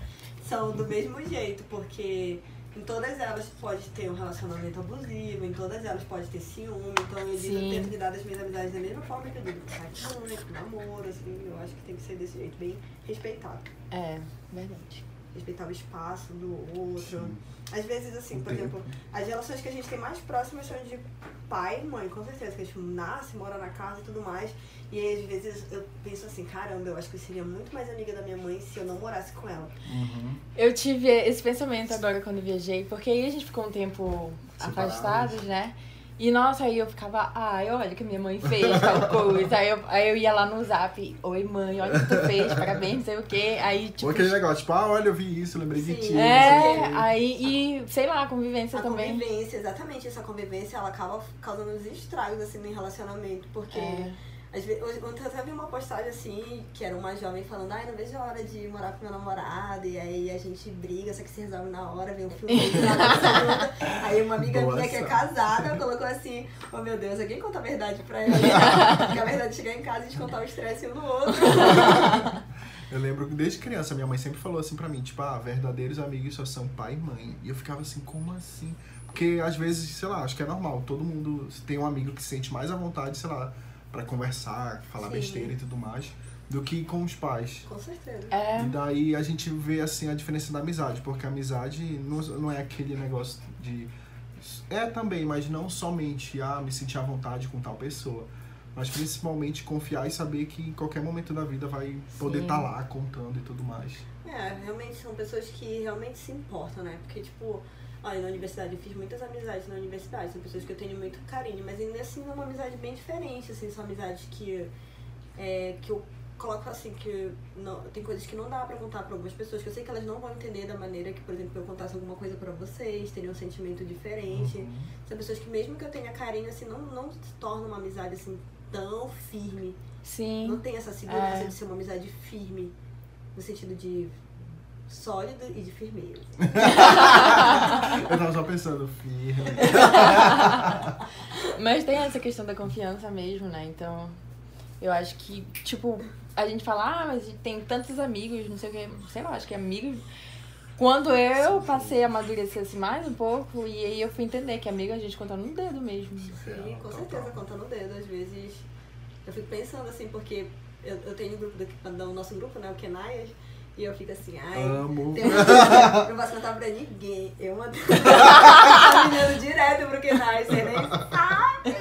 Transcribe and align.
são 0.49 0.73
do 0.73 0.87
mesmo 0.87 1.25
jeito, 1.29 1.63
porque 1.65 2.41
em 2.77 2.81
todas 2.83 3.19
elas 3.19 3.47
pode 3.61 3.89
ter 3.91 4.11
um 4.11 4.15
relacionamento 4.15 4.81
abusivo, 4.81 5.45
em 5.45 5.53
todas 5.53 5.85
elas 5.85 6.03
pode 6.05 6.27
ter 6.29 6.41
ciúme, 6.41 6.95
então 7.09 7.19
eu 7.19 7.35
lido, 7.35 7.71
tento 7.71 7.89
lidar 7.89 8.11
das 8.11 8.23
minhas 8.25 8.43
amizades 8.43 8.73
da 8.73 8.81
mesma 8.81 9.03
forma 9.03 9.31
que 9.31 9.39
eu 9.39 9.45
lido 9.45 9.61
com 9.61 10.45
com 10.45 10.53
namoro, 10.53 11.09
assim, 11.09 11.41
eu 11.47 11.59
acho 11.59 11.75
que 11.75 11.83
tem 11.83 11.97
que 11.97 12.03
ser 12.03 12.17
desse 12.17 12.39
jeito, 12.39 12.57
bem 12.59 12.77
respeitado. 13.07 13.61
É, 13.91 14.21
verdade. 14.53 15.05
Respeitar 15.37 15.67
o 15.67 15.71
espaço 15.71 16.33
do 16.33 16.53
outro. 16.81 17.21
Sim. 17.21 17.37
Às 17.73 17.85
vezes, 17.85 18.17
assim, 18.17 18.39
O 18.39 18.41
por 18.43 18.51
tempo. 18.51 18.63
exemplo, 18.63 18.83
as 19.13 19.27
relações 19.27 19.61
que 19.61 19.69
a 19.69 19.73
gente 19.73 19.89
tem 19.89 19.99
mais 19.99 20.19
próximas 20.19 20.67
são 20.67 20.77
de 20.85 20.99
pai 21.49 21.81
e 21.83 21.87
mãe, 21.87 22.09
com 22.09 22.25
certeza, 22.25 22.53
que 22.53 22.63
a 22.63 22.65
gente 22.65 22.79
nasce, 22.79 23.37
mora 23.37 23.59
na 23.59 23.69
casa 23.69 24.01
e 24.01 24.05
tudo 24.05 24.21
mais. 24.23 24.51
E 24.93 24.99
aí, 25.01 25.21
às 25.25 25.29
vezes, 25.29 25.65
eu 25.73 25.85
penso 26.05 26.27
assim, 26.27 26.45
caramba, 26.45 26.89
eu 26.91 26.97
acho 26.97 27.11
que 27.11 27.17
eu 27.17 27.21
seria 27.21 27.43
muito 27.45 27.73
mais 27.75 27.91
amiga 27.91 28.13
da 28.13 28.23
minha 28.23 28.37
mãe 28.37 28.61
se 28.61 28.79
eu 28.79 28.85
não 28.85 28.95
morasse 29.01 29.33
com 29.33 29.49
ela. 29.49 29.69
Uhum. 29.91 30.37
Eu 30.57 30.73
tive 30.73 31.09
esse 31.09 31.43
pensamento 31.43 31.93
agora 31.93 32.21
quando 32.21 32.41
viajei, 32.41 32.85
porque 32.85 33.11
aí 33.11 33.27
a 33.27 33.31
gente 33.31 33.45
ficou 33.45 33.67
um 33.67 33.73
tempo 33.73 34.33
Separados. 34.57 34.95
afastados, 34.95 35.43
né? 35.43 35.75
E 36.19 36.31
nossa, 36.31 36.65
aí 36.65 36.79
eu 36.79 36.87
ficava, 36.87 37.31
ai, 37.35 37.71
olha 37.71 37.93
o 37.93 37.95
que 37.95 38.03
minha 38.03 38.19
mãe 38.19 38.41
fez, 38.41 38.81
tal 38.81 39.07
coisa. 39.09 39.55
Aí 39.55 39.69
eu, 39.69 39.79
aí 39.87 40.09
eu 40.09 40.17
ia 40.17 40.33
lá 40.33 40.47
no 40.47 40.65
zap, 40.65 41.15
oi 41.23 41.45
mãe, 41.45 41.79
olha 41.79 41.95
o 41.95 42.01
que 42.01 42.07
tu 42.07 42.27
fez, 42.27 42.55
parabéns, 42.55 42.95
não 42.97 43.05
sei 43.05 43.19
o 43.19 43.23
quê. 43.23 43.59
Aí, 43.61 43.85
Ou 43.87 43.93
tipo. 43.93 44.11
aquele 44.11 44.31
negócio, 44.31 44.57
tipo, 44.59 44.73
ah, 44.73 44.87
olha, 44.89 45.09
eu 45.09 45.15
vi 45.15 45.43
isso, 45.43 45.59
lembrei 45.59 45.83
de 45.83 45.95
Sim. 45.95 46.01
ti. 46.01 46.13
não 46.15 46.19
sei 46.19 46.19
o 46.19 46.23
É, 46.25 46.89
quê. 46.89 46.95
aí, 46.95 47.37
e 47.85 47.85
sei 47.89 48.07
lá, 48.07 48.23
a 48.23 48.27
convivência 48.29 48.79
a 48.79 48.83
também. 48.83 49.13
convivência, 49.13 49.59
exatamente, 49.59 50.09
essa 50.09 50.23
convivência, 50.23 50.79
ela 50.79 50.89
acaba 50.89 51.21
causando 51.43 51.71
uns 51.73 51.85
estragos, 51.85 52.41
assim, 52.41 52.59
no 52.59 52.73
relacionamento, 52.73 53.47
porque... 53.53 53.79
É. 53.79 54.13
Às 54.53 54.65
vezes, 54.65 54.83
ontem 55.03 55.21
eu 55.21 55.27
até 55.27 55.43
vi 55.43 55.51
uma 55.51 55.67
postagem 55.67 56.09
assim, 56.09 56.65
que 56.73 56.85
era 56.85 56.97
uma 56.97 57.15
jovem 57.15 57.45
falando, 57.45 57.73
ai, 57.73 57.85
não 57.87 57.95
vejo 57.95 58.17
a 58.17 58.23
hora 58.23 58.43
de 58.43 58.67
morar 58.69 58.93
com 58.93 59.05
meu 59.05 59.13
namorado, 59.13 59.87
e 59.87 59.99
aí 59.99 60.31
a 60.31 60.39
gente 60.39 60.71
briga, 60.71 61.13
só 61.13 61.23
que 61.23 61.29
se 61.29 61.43
resolve 61.43 61.69
na 61.69 61.91
hora, 61.91 62.15
vê 62.15 62.25
um 62.25 62.31
filme, 62.31 62.57
junta. 62.71 63.75
Aí 64.05 64.23
uma 64.23 64.37
amiga 64.37 64.63
Boa 64.63 64.77
minha 64.77 64.89
que 64.89 64.97
é 64.97 65.05
casada 65.05 65.77
colocou 65.77 66.07
assim, 66.07 66.49
oh 66.73 66.79
meu 66.79 66.97
Deus, 66.97 67.21
alguém 67.21 67.41
conta 67.41 67.59
a 67.59 67.63
verdade 67.63 68.03
pra 68.05 68.21
ela. 68.23 68.37
Porque 69.07 69.19
a 69.19 69.25
verdade 69.25 69.49
é 69.49 69.53
chegar 69.53 69.75
em 69.75 69.83
casa 69.83 70.05
e 70.07 70.09
descontar 70.09 70.41
o 70.41 70.45
estresse 70.45 70.87
um 70.87 70.95
no 70.95 71.05
outro. 71.05 71.35
Eu 72.91 73.01
lembro 73.01 73.29
que 73.29 73.35
desde 73.35 73.59
criança 73.59 73.95
minha 73.95 74.07
mãe 74.07 74.17
sempre 74.17 74.39
falou 74.39 74.61
assim 74.61 74.77
pra 74.77 74.89
mim, 74.89 75.03
tipo, 75.03 75.21
ah, 75.21 75.39
verdadeiros 75.39 75.99
amigos 75.99 76.35
só 76.35 76.45
são 76.45 76.69
pai 76.69 76.95
e 76.95 76.97
mãe. 76.97 77.37
E 77.43 77.49
eu 77.49 77.55
ficava 77.55 77.81
assim, 77.81 77.99
como 78.01 78.33
assim? 78.33 78.75
Porque 79.07 79.41
às 79.45 79.57
vezes, 79.57 79.91
sei 79.91 80.09
lá, 80.09 80.23
acho 80.23 80.37
que 80.37 80.43
é 80.43 80.47
normal, 80.47 80.83
todo 80.87 81.03
mundo 81.03 81.49
tem 81.67 81.79
um 81.79 81.87
amigo 81.87 82.13
que 82.13 82.23
se 82.23 82.29
sente 82.29 82.53
mais 82.53 82.71
à 82.71 82.77
vontade, 82.77 83.19
sei 83.19 83.29
lá, 83.29 83.53
pra 83.97 84.05
conversar, 84.05 84.83
falar 84.93 85.07
Sim. 85.09 85.15
besteira 85.15 85.53
e 85.55 85.57
tudo 85.57 85.77
mais, 85.77 86.13
do 86.51 86.63
que 86.63 86.85
com 86.85 87.03
os 87.03 87.15
pais. 87.15 87.65
Com 87.69 87.79
certeza. 87.79 88.27
É, 88.31 88.63
E 88.63 88.69
daí 88.69 89.17
a 89.17 89.23
gente 89.23 89.49
vê 89.49 89.81
assim 89.81 90.11
a 90.11 90.15
diferença 90.15 90.53
da 90.53 90.59
amizade, 90.59 91.01
porque 91.01 91.25
a 91.25 91.31
amizade 91.31 91.83
não, 91.83 92.19
não 92.39 92.53
é 92.53 92.59
aquele 92.61 92.95
negócio 92.95 93.41
de. 93.63 93.89
É 94.69 94.87
também, 94.87 95.25
mas 95.25 95.49
não 95.49 95.69
somente 95.69 96.41
ah, 96.41 96.61
me 96.63 96.71
sentir 96.71 96.99
à 96.99 97.03
vontade 97.03 97.49
com 97.49 97.59
tal 97.61 97.75
pessoa. 97.75 98.27
Mas 98.77 98.91
principalmente 98.91 99.65
confiar 99.65 100.07
e 100.07 100.11
saber 100.11 100.45
que 100.45 100.61
em 100.61 100.73
qualquer 100.75 101.03
momento 101.03 101.33
da 101.33 101.43
vida 101.45 101.67
vai 101.67 101.97
poder 102.19 102.43
estar 102.43 102.61
lá 102.61 102.83
contando 102.85 103.39
e 103.39 103.41
tudo 103.41 103.65
mais. 103.65 103.97
É, 104.27 104.55
realmente 104.63 104.95
são 104.97 105.15
pessoas 105.15 105.47
que 105.47 105.81
realmente 105.81 106.19
se 106.19 106.33
importam, 106.33 106.85
né? 106.85 106.99
Porque, 107.03 107.23
tipo, 107.23 107.63
olha, 108.03 108.21
na 108.21 108.29
universidade 108.29 108.75
eu 108.75 108.79
fiz 108.79 108.95
muitas 108.95 109.21
amizades 109.23 109.69
na 109.69 109.75
universidade, 109.75 110.33
são 110.33 110.41
pessoas 110.41 110.65
que 110.65 110.73
eu 110.73 110.77
tenho 110.77 110.97
muito 110.99 111.19
carinho, 111.27 111.65
mas 111.65 111.81
ainda 111.81 112.01
assim 112.01 112.25
é 112.29 112.33
uma 112.33 112.45
amizade 112.45 112.77
bem 112.77 112.95
diferente, 112.95 113.53
assim, 113.53 113.71
são 113.71 113.85
amizades 113.85 114.27
que, 114.31 114.69
é, 115.39 115.77
que 115.83 115.91
eu 115.91 116.05
coloco 116.39 116.69
assim, 116.69 116.93
que 116.93 117.33
não, 117.57 117.81
tem 117.95 118.03
coisas 118.03 118.27
que 118.27 118.37
não 118.37 118.49
dá 118.51 118.61
pra 118.61 118.77
contar 118.77 119.03
pra 119.05 119.13
algumas 119.15 119.33
pessoas, 119.33 119.63
que 119.63 119.69
eu 119.69 119.73
sei 119.73 119.83
que 119.83 119.91
elas 119.91 120.05
não 120.05 120.21
vão 120.21 120.31
entender 120.33 120.67
da 120.67 120.77
maneira 120.77 121.11
que, 121.13 121.21
por 121.23 121.35
exemplo, 121.35 121.61
eu 121.61 121.65
contasse 121.65 121.95
alguma 121.95 122.15
coisa 122.15 122.37
pra 122.37 122.53
vocês, 122.53 123.11
teriam 123.11 123.33
um 123.33 123.35
sentimento 123.35 123.85
diferente. 123.85 124.59
Uhum. 124.59 124.79
São 125.09 125.17
pessoas 125.17 125.39
que 125.39 125.49
mesmo 125.49 125.77
que 125.77 125.85
eu 125.85 125.91
tenha 125.91 126.13
carinho, 126.13 126.49
assim, 126.49 126.67
não, 126.67 126.79
não 126.79 127.11
se 127.11 127.33
torna 127.41 127.67
uma 127.67 127.79
amizade, 127.79 128.15
assim, 128.15 128.39
tão 128.71 129.09
firme. 129.09 129.69
Não 129.69 130.05
sim. 130.05 130.61
tem 130.63 130.77
essa 130.77 130.93
segurança 130.93 131.39
É. 131.39 131.47
de 131.47 131.53
ser 131.55 131.65
uma 131.65 131.75
amizade 131.75 132.07
firme, 132.09 132.71
no 133.35 133.43
sentido 133.43 133.75
de 133.75 134.07
sólido 134.89 135.45
e 135.55 135.63
de 135.63 135.71
firmeza. 135.71 136.21
Eu 138.11 138.19
tava 138.19 138.33
só 138.33 138.43
pensando, 138.43 138.89
firme. 139.03 139.35
Mas 141.61 141.85
tem 141.85 141.99
essa 141.99 142.21
questão 142.21 142.45
da 142.45 142.55
confiança 142.55 143.11
mesmo, 143.11 143.49
né? 143.49 143.65
Então, 143.65 144.09
eu 144.81 144.93
acho 144.93 145.17
que, 145.17 145.41
tipo, 145.65 146.01
a 146.37 146.47
gente 146.47 146.63
fala, 146.63 147.03
ah, 147.03 147.07
mas 147.07 147.25
tem 147.43 147.61
tantos 147.63 147.99
amigos, 147.99 148.49
não 148.49 148.59
sei 148.59 148.69
o 148.69 148.73
que, 148.73 148.89
sei 149.11 149.23
lá, 149.23 149.31
acho 149.31 149.47
que 149.47 149.55
amigos. 149.55 149.99
Quando 150.77 151.11
eu 151.11 151.63
passei 151.63 152.05
a 152.05 152.07
amadurecer 152.07 152.63
assim, 152.63 152.79
mais 152.79 153.09
um 153.09 153.15
pouco, 153.15 153.67
e 153.67 153.85
aí 153.85 154.01
eu 154.01 154.11
fui 154.11 154.25
entender 154.25 154.59
que 154.59 154.69
amigo 154.69 154.93
a 154.93 154.99
gente 154.99 155.17
conta 155.17 155.35
no 155.35 155.55
dedo 155.55 155.81
mesmo. 155.81 156.19
Sim, 156.19 156.77
com 156.83 156.93
certeza, 156.93 157.31
conta 157.31 157.57
no 157.57 157.65
dedo. 157.65 157.97
Às 157.97 158.07
vezes 158.07 158.55
eu 159.27 159.33
fico 159.33 159.47
pensando 159.47 159.89
assim, 159.89 160.09
porque 160.09 160.47
eu, 160.85 160.99
eu 161.07 161.15
tenho 161.15 161.35
o 161.35 161.39
grupo 161.39 161.57
do, 161.57 161.91
do 161.91 162.13
nosso 162.13 162.35
grupo, 162.35 162.59
né, 162.59 162.71
o 162.71 162.75
Kenaias, 162.75 163.31
e 163.77 163.85
eu 163.85 163.95
fico 163.95 164.13
assim, 164.13 164.39
ai, 164.39 164.63
Amo. 164.63 165.13
tem 165.15 165.25
uma 165.25 166.09
não 166.09 166.17
posso 166.17 166.33
contar 166.35 166.55
pra 166.57 166.69
ninguém. 166.69 167.35
Eu 167.39 167.57
mandei 167.57 167.81
caminhando 168.93 169.39
direto 169.41 169.87
pro 169.89 170.01
Kenaias, 170.01 170.47
você 170.47 170.63
nem 170.65 170.75
sabe. 170.77 171.77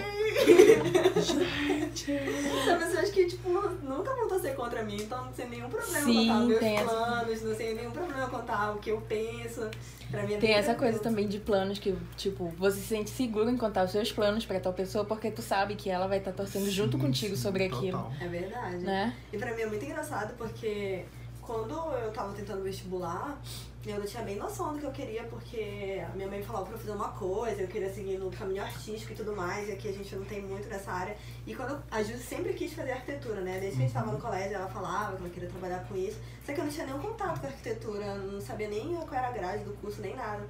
São 2.65 2.77
pessoas 2.79 3.09
que, 3.11 3.25
tipo, 3.27 3.49
nunca 3.49 4.13
vão 4.13 4.27
torcer 4.27 4.53
contra 4.55 4.83
mim, 4.83 4.97
então 4.97 5.25
não 5.25 5.31
tem 5.31 5.49
nenhum 5.49 5.69
problema 5.69 6.05
Sim, 6.05 6.27
contar 6.27 6.39
meus 6.45 6.61
essa- 6.61 6.83
planos, 6.85 7.41
não 7.41 7.55
tem 7.55 7.75
nenhum 7.75 7.91
problema 7.91 8.27
contar 8.29 8.71
o 8.73 8.79
que 8.79 8.89
eu 8.89 9.01
penso. 9.01 9.69
Pra 10.11 10.23
mim 10.23 10.33
é 10.35 10.37
Tem 10.37 10.53
essa 10.53 10.75
coisa 10.75 10.99
também 10.99 11.27
de 11.27 11.39
planos 11.39 11.79
que, 11.79 11.95
tipo, 12.15 12.49
você 12.57 12.79
se 12.79 12.87
sente 12.87 13.09
seguro 13.09 13.49
em 13.49 13.57
contar 13.57 13.85
os 13.85 13.91
seus 13.91 14.11
planos 14.11 14.45
pra 14.45 14.59
tal 14.59 14.73
pessoa 14.73 15.03
porque 15.05 15.31
tu 15.31 15.41
sabe 15.41 15.75
que 15.75 15.89
ela 15.89 16.07
vai 16.07 16.19
estar 16.19 16.31
torcendo 16.31 16.69
junto 16.69 16.97
Sim, 16.97 17.03
contigo 17.03 17.35
sim, 17.35 17.41
sobre 17.41 17.69
total. 17.69 17.79
aquilo, 17.79 18.13
É 18.21 18.27
verdade. 18.27 18.77
né? 18.77 19.15
E 19.33 19.37
pra 19.37 19.53
mim 19.55 19.61
é 19.61 19.65
muito 19.67 19.83
engraçado 19.83 20.35
porque 20.37 21.05
quando 21.45 21.73
eu 21.73 22.11
tava 22.11 22.33
tentando 22.33 22.63
vestibular, 22.63 23.39
eu 23.85 23.99
não 23.99 24.05
tinha 24.05 24.23
bem 24.23 24.35
noção 24.35 24.73
do 24.73 24.79
que 24.79 24.85
eu 24.85 24.91
queria, 24.91 25.23
porque 25.25 26.01
a 26.03 26.15
minha 26.15 26.27
mãe 26.27 26.41
falava 26.41 26.65
pra 26.65 26.73
eu 26.73 26.79
fazer 26.79 26.91
uma 26.91 27.09
coisa, 27.09 27.61
eu 27.61 27.67
queria 27.67 27.93
seguir 27.93 28.17
no 28.17 28.31
caminho 28.31 28.63
artístico 28.63 29.13
e 29.13 29.15
tudo 29.15 29.35
mais, 29.35 29.69
e 29.69 29.73
aqui 29.73 29.87
a 29.87 29.91
gente 29.91 30.15
não 30.15 30.25
tem 30.25 30.41
muito 30.41 30.67
nessa 30.67 30.91
área. 30.91 31.15
E 31.45 31.53
quando 31.55 31.71
eu- 31.73 31.79
a 31.91 32.01
Ju 32.01 32.17
sempre 32.17 32.53
quis 32.53 32.73
fazer 32.73 32.93
arquitetura, 32.93 33.41
né? 33.41 33.59
Desde 33.59 33.77
que 33.77 33.83
a 33.83 33.85
gente 33.85 33.93
tava 33.93 34.11
no 34.11 34.19
colégio, 34.19 34.55
ela 34.55 34.67
falava 34.67 35.15
que 35.15 35.21
ela 35.21 35.29
queria 35.29 35.49
trabalhar 35.49 35.85
com 35.87 35.95
isso. 35.95 36.17
Só 36.43 36.51
que 36.51 36.59
eu 36.59 36.65
não 36.65 36.71
tinha 36.71 36.85
nenhum 36.87 36.99
contato 36.99 37.39
com 37.39 37.47
arquitetura, 37.47 38.15
não 38.15 38.41
sabia 38.41 38.67
nem 38.67 38.95
qual 38.95 39.13
era 39.13 39.27
a 39.27 39.31
grade 39.31 39.63
do 39.63 39.73
curso, 39.73 40.01
nem 40.01 40.15
nada. 40.15 40.43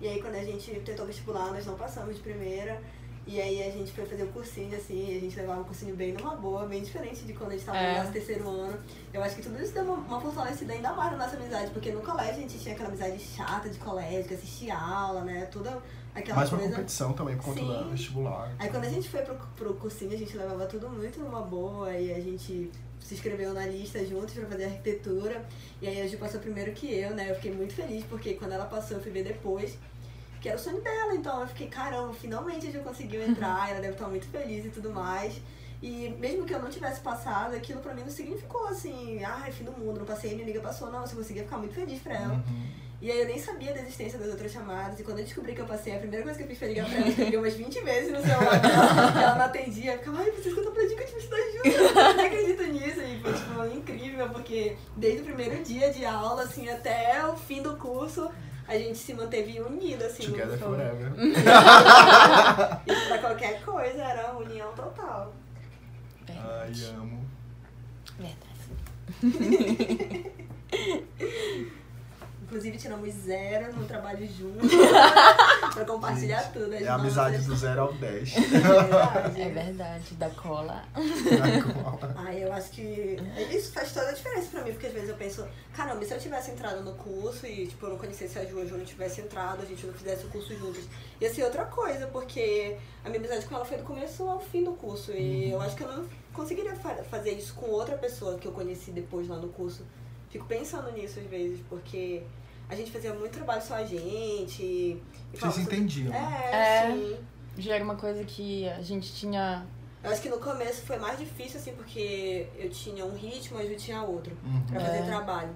E 0.00 0.08
aí 0.08 0.22
quando 0.22 0.36
a 0.36 0.44
gente 0.44 0.70
tentou 0.80 1.04
vestibular, 1.04 1.52
nós 1.52 1.66
não 1.66 1.76
passamos 1.76 2.16
de 2.16 2.22
primeira. 2.22 2.80
E 3.26 3.40
aí 3.40 3.62
a 3.62 3.70
gente 3.70 3.92
foi 3.92 4.04
fazer 4.06 4.24
o 4.24 4.28
cursinho, 4.28 4.76
assim, 4.76 5.16
a 5.16 5.20
gente 5.20 5.36
levava 5.36 5.60
o 5.60 5.64
cursinho 5.64 5.94
bem 5.94 6.12
numa 6.12 6.34
boa, 6.34 6.66
bem 6.66 6.82
diferente 6.82 7.22
de 7.24 7.32
quando 7.32 7.50
a 7.50 7.52
gente 7.54 7.64
tava 7.64 7.78
É. 7.78 7.92
no 7.92 7.98
nosso 8.00 8.12
terceiro 8.12 8.48
ano. 8.48 8.76
Eu 9.12 9.22
acho 9.22 9.36
que 9.36 9.42
tudo 9.42 9.62
isso 9.62 9.72
deu 9.72 9.84
uma, 9.84 9.94
uma 9.94 10.20
fortalecida 10.20 10.72
ainda 10.72 10.92
mais 10.94 11.12
na 11.12 11.18
nossa 11.18 11.36
amizade, 11.36 11.70
porque 11.70 11.92
no 11.92 12.00
colégio 12.00 12.34
a 12.34 12.38
gente 12.38 12.58
tinha 12.58 12.74
aquela 12.74 12.88
amizade 12.88 13.18
chata 13.20 13.68
de 13.68 13.78
colégio, 13.78 14.24
que 14.24 14.34
assistia 14.34 14.76
aula, 14.76 15.20
né? 15.22 15.44
Toda 15.52 15.78
aquela 16.14 16.36
Mais 16.38 16.50
uma 16.50 16.58
coisa. 16.58 16.74
competição 16.74 17.12
também 17.12 17.36
por 17.36 17.44
conta 17.44 17.60
Sim. 17.60 17.68
da 17.68 17.82
vestibular. 17.84 18.52
Aí 18.58 18.68
quando 18.68 18.84
a 18.84 18.88
gente 18.88 19.08
foi 19.08 19.20
pro, 19.22 19.36
pro 19.54 19.74
cursinho, 19.74 20.12
a 20.12 20.16
gente 20.18 20.36
levava 20.36 20.66
tudo 20.66 20.88
muito 20.88 21.20
numa 21.20 21.42
boa 21.42 21.92
e 21.96 22.12
a 22.12 22.18
gente 22.20 22.70
se 23.00 23.14
inscreveu 23.14 23.52
na 23.54 23.64
lista 23.66 24.04
juntos 24.04 24.34
pra 24.34 24.46
fazer 24.46 24.64
arquitetura. 24.64 25.44
E 25.80 25.86
aí 25.86 26.02
a 26.02 26.06
Ju 26.08 26.16
passou 26.16 26.40
primeiro 26.40 26.72
que 26.72 26.92
eu, 26.92 27.10
né? 27.14 27.30
Eu 27.30 27.34
fiquei 27.36 27.52
muito 27.52 27.74
feliz 27.74 28.04
porque 28.06 28.34
quando 28.34 28.52
ela 28.52 28.64
passou 28.64 28.96
eu 28.96 29.02
fui 29.02 29.12
ver 29.12 29.22
depois. 29.24 29.78
Que 30.40 30.48
era 30.48 30.56
o 30.56 30.60
sonho 30.60 30.80
dela, 30.80 31.14
então 31.14 31.40
eu 31.40 31.48
fiquei, 31.48 31.68
caramba, 31.68 32.14
finalmente 32.14 32.66
a 32.66 32.70
Ju 32.70 32.80
conseguiu 32.80 33.22
entrar, 33.22 33.70
ela 33.70 33.80
deve 33.80 33.92
estar 33.92 34.08
muito 34.08 34.26
feliz 34.26 34.64
e 34.64 34.70
tudo 34.70 34.90
mais. 34.90 35.40
E 35.82 36.14
mesmo 36.18 36.44
que 36.44 36.54
eu 36.54 36.60
não 36.60 36.70
tivesse 36.70 37.00
passado, 37.00 37.54
aquilo 37.54 37.80
pra 37.80 37.94
mim 37.94 38.02
não 38.02 38.10
significou 38.10 38.66
assim, 38.68 39.22
ai, 39.24 39.50
fim 39.50 39.64
do 39.64 39.72
mundo, 39.72 39.98
não 39.98 40.06
passei, 40.06 40.32
minha 40.32 40.44
amiga 40.44 40.60
passou, 40.60 40.90
não, 40.90 41.02
eu 41.02 41.08
conseguia 41.08 41.42
ficar 41.44 41.56
muito 41.56 41.74
feliz 41.74 42.00
pra 42.00 42.14
ela. 42.14 42.34
Uhum. 42.34 42.80
E 43.02 43.10
aí 43.10 43.20
eu 43.20 43.26
nem 43.26 43.38
sabia 43.38 43.72
da 43.72 43.80
existência 43.80 44.18
das 44.18 44.28
outras 44.28 44.52
chamadas. 44.52 45.00
E 45.00 45.02
quando 45.02 45.20
eu 45.20 45.24
descobri 45.24 45.54
que 45.54 45.60
eu 45.62 45.66
passei, 45.66 45.96
a 45.96 45.98
primeira 45.98 46.22
coisa 46.22 46.36
que 46.36 46.44
eu 46.44 46.48
fiz 46.48 46.58
foi 46.58 46.68
ligar 46.68 46.86
pra 46.86 46.96
ela. 46.98 47.08
Eu 47.08 47.14
liguei 47.16 47.38
umas 47.38 47.54
20 47.54 47.80
vezes 47.80 48.12
no 48.12 48.20
celular 48.20 48.60
dela. 48.60 49.22
ela 49.22 49.34
não 49.36 49.44
atendia. 49.46 49.92
Eu 49.92 49.98
ficava, 50.00 50.18
ai, 50.18 50.30
preciso 50.30 50.54
que 50.54 50.60
eu 50.60 50.64
tô 50.66 50.70
pra 50.72 50.84
dica 50.84 51.04
de 51.06 51.16
estudar 51.16 51.38
junto. 51.38 51.66
Eu 51.66 51.94
não 51.94 52.24
acredito 52.26 52.62
nisso. 52.64 53.00
E 53.00 53.20
foi, 53.22 53.32
tipo, 53.32 53.78
incrível, 53.78 54.28
porque 54.28 54.76
desde 54.98 55.22
o 55.22 55.24
primeiro 55.24 55.64
dia 55.64 55.90
de 55.90 56.04
aula, 56.04 56.42
assim, 56.42 56.68
até 56.68 57.26
o 57.26 57.36
fim 57.38 57.62
do 57.62 57.74
curso, 57.78 58.30
a 58.70 58.78
gente 58.78 58.96
se 58.96 59.12
manteve 59.12 59.60
unido, 59.60 60.04
assim. 60.04 60.30
Together 60.30 60.56
forever. 60.56 61.12
E 62.86 63.08
pra 63.08 63.18
qualquer 63.18 63.60
coisa 63.64 64.00
era 64.00 64.32
união 64.36 64.72
total. 64.74 65.34
Ai, 66.28 66.72
amo. 66.96 67.28
Verdade. 68.16 68.60
Inclusive, 72.50 72.78
tiramos 72.78 73.14
zero 73.14 73.72
no 73.76 73.86
trabalho 73.86 74.26
junto. 74.26 74.58
pra 75.72 75.84
compartilhar 75.84 76.42
Gente, 76.42 76.52
tudo. 76.54 76.74
as 76.74 76.82
É 76.82 76.88
a 76.88 76.94
amizade 76.94 77.38
do 77.44 77.54
zero 77.56 77.82
ao 77.82 77.92
10. 77.92 78.34
É 78.34 78.40
verdade. 78.40 79.40
É 79.40 79.48
verdade, 79.48 80.14
da 80.16 80.30
cola. 80.30 80.82
Ai, 82.16 82.42
eu 82.42 82.52
acho 82.52 82.70
que 82.70 83.16
isso 83.52 83.72
faz 83.72 83.92
toda 83.92 84.08
a 84.08 84.12
diferença 84.12 84.48
pra 84.50 84.64
mim, 84.64 84.72
porque 84.72 84.88
às 84.88 84.92
vezes 84.92 85.08
eu 85.10 85.14
penso, 85.14 85.46
caramba, 85.74 86.04
se 86.04 86.12
eu 86.12 86.18
tivesse 86.18 86.50
entrado 86.50 86.82
no 86.82 86.92
curso 86.94 87.46
e, 87.46 87.68
tipo, 87.68 87.86
eu 87.86 87.90
não 87.90 87.98
conhecesse 87.98 88.36
a 88.38 88.44
Ju, 88.44 88.60
a 88.60 88.64
Ju 88.64 88.76
não 88.78 88.84
tivesse 88.84 89.20
entrado, 89.20 89.62
a 89.62 89.64
gente 89.66 89.86
não 89.86 89.94
fizesse 89.94 90.26
o 90.26 90.28
curso 90.28 90.52
juntas, 90.58 90.82
ia 91.20 91.32
ser 91.32 91.44
outra 91.44 91.64
coisa, 91.66 92.08
porque 92.08 92.76
a 93.04 93.08
minha 93.08 93.20
amizade 93.20 93.46
com 93.46 93.54
ela 93.54 93.64
foi 93.64 93.76
do 93.78 93.84
começo 93.84 94.28
ao 94.28 94.40
fim 94.40 94.64
do 94.64 94.72
curso, 94.72 95.12
e 95.12 95.50
eu 95.52 95.60
acho 95.60 95.76
que 95.76 95.84
eu 95.84 95.88
não 95.92 96.04
conseguiria 96.32 96.74
fa- 96.74 97.02
fazer 97.08 97.30
isso 97.30 97.54
com 97.54 97.66
outra 97.70 97.96
pessoa 97.96 98.36
que 98.38 98.46
eu 98.48 98.52
conheci 98.52 98.90
depois 98.90 99.28
lá 99.28 99.36
no 99.36 99.48
curso. 99.50 99.86
Fico 100.30 100.46
pensando 100.46 100.90
nisso 100.92 101.18
às 101.18 101.26
vezes, 101.26 101.60
porque 101.68 102.22
a 102.70 102.74
gente 102.74 102.90
fazia 102.90 103.12
muito 103.12 103.32
trabalho 103.32 103.60
só 103.62 103.74
a 103.74 103.84
gente. 103.84 104.62
E 104.62 105.02
Vocês 105.32 105.54
se 105.54 105.60
entendiam. 105.62 106.12
É, 106.14 106.86
É. 106.86 106.92
sim. 106.92 107.16
Já 107.58 107.74
era 107.74 107.84
uma 107.84 107.96
coisa 107.96 108.22
que 108.24 108.68
a 108.68 108.80
gente 108.80 109.12
tinha. 109.12 109.66
Eu 110.02 110.10
acho 110.10 110.22
que 110.22 110.28
no 110.30 110.38
começo 110.38 110.82
foi 110.86 110.96
mais 110.98 111.18
difícil, 111.18 111.60
assim, 111.60 111.72
porque 111.74 112.46
eu 112.58 112.70
tinha 112.70 113.04
um 113.04 113.14
ritmo, 113.14 113.58
a 113.58 113.64
Ju 113.66 113.74
tinha 113.76 114.02
outro, 114.02 114.34
Uhum. 114.44 114.62
pra 114.62 114.80
fazer 114.80 114.98
É. 114.98 115.02
trabalho. 115.02 115.50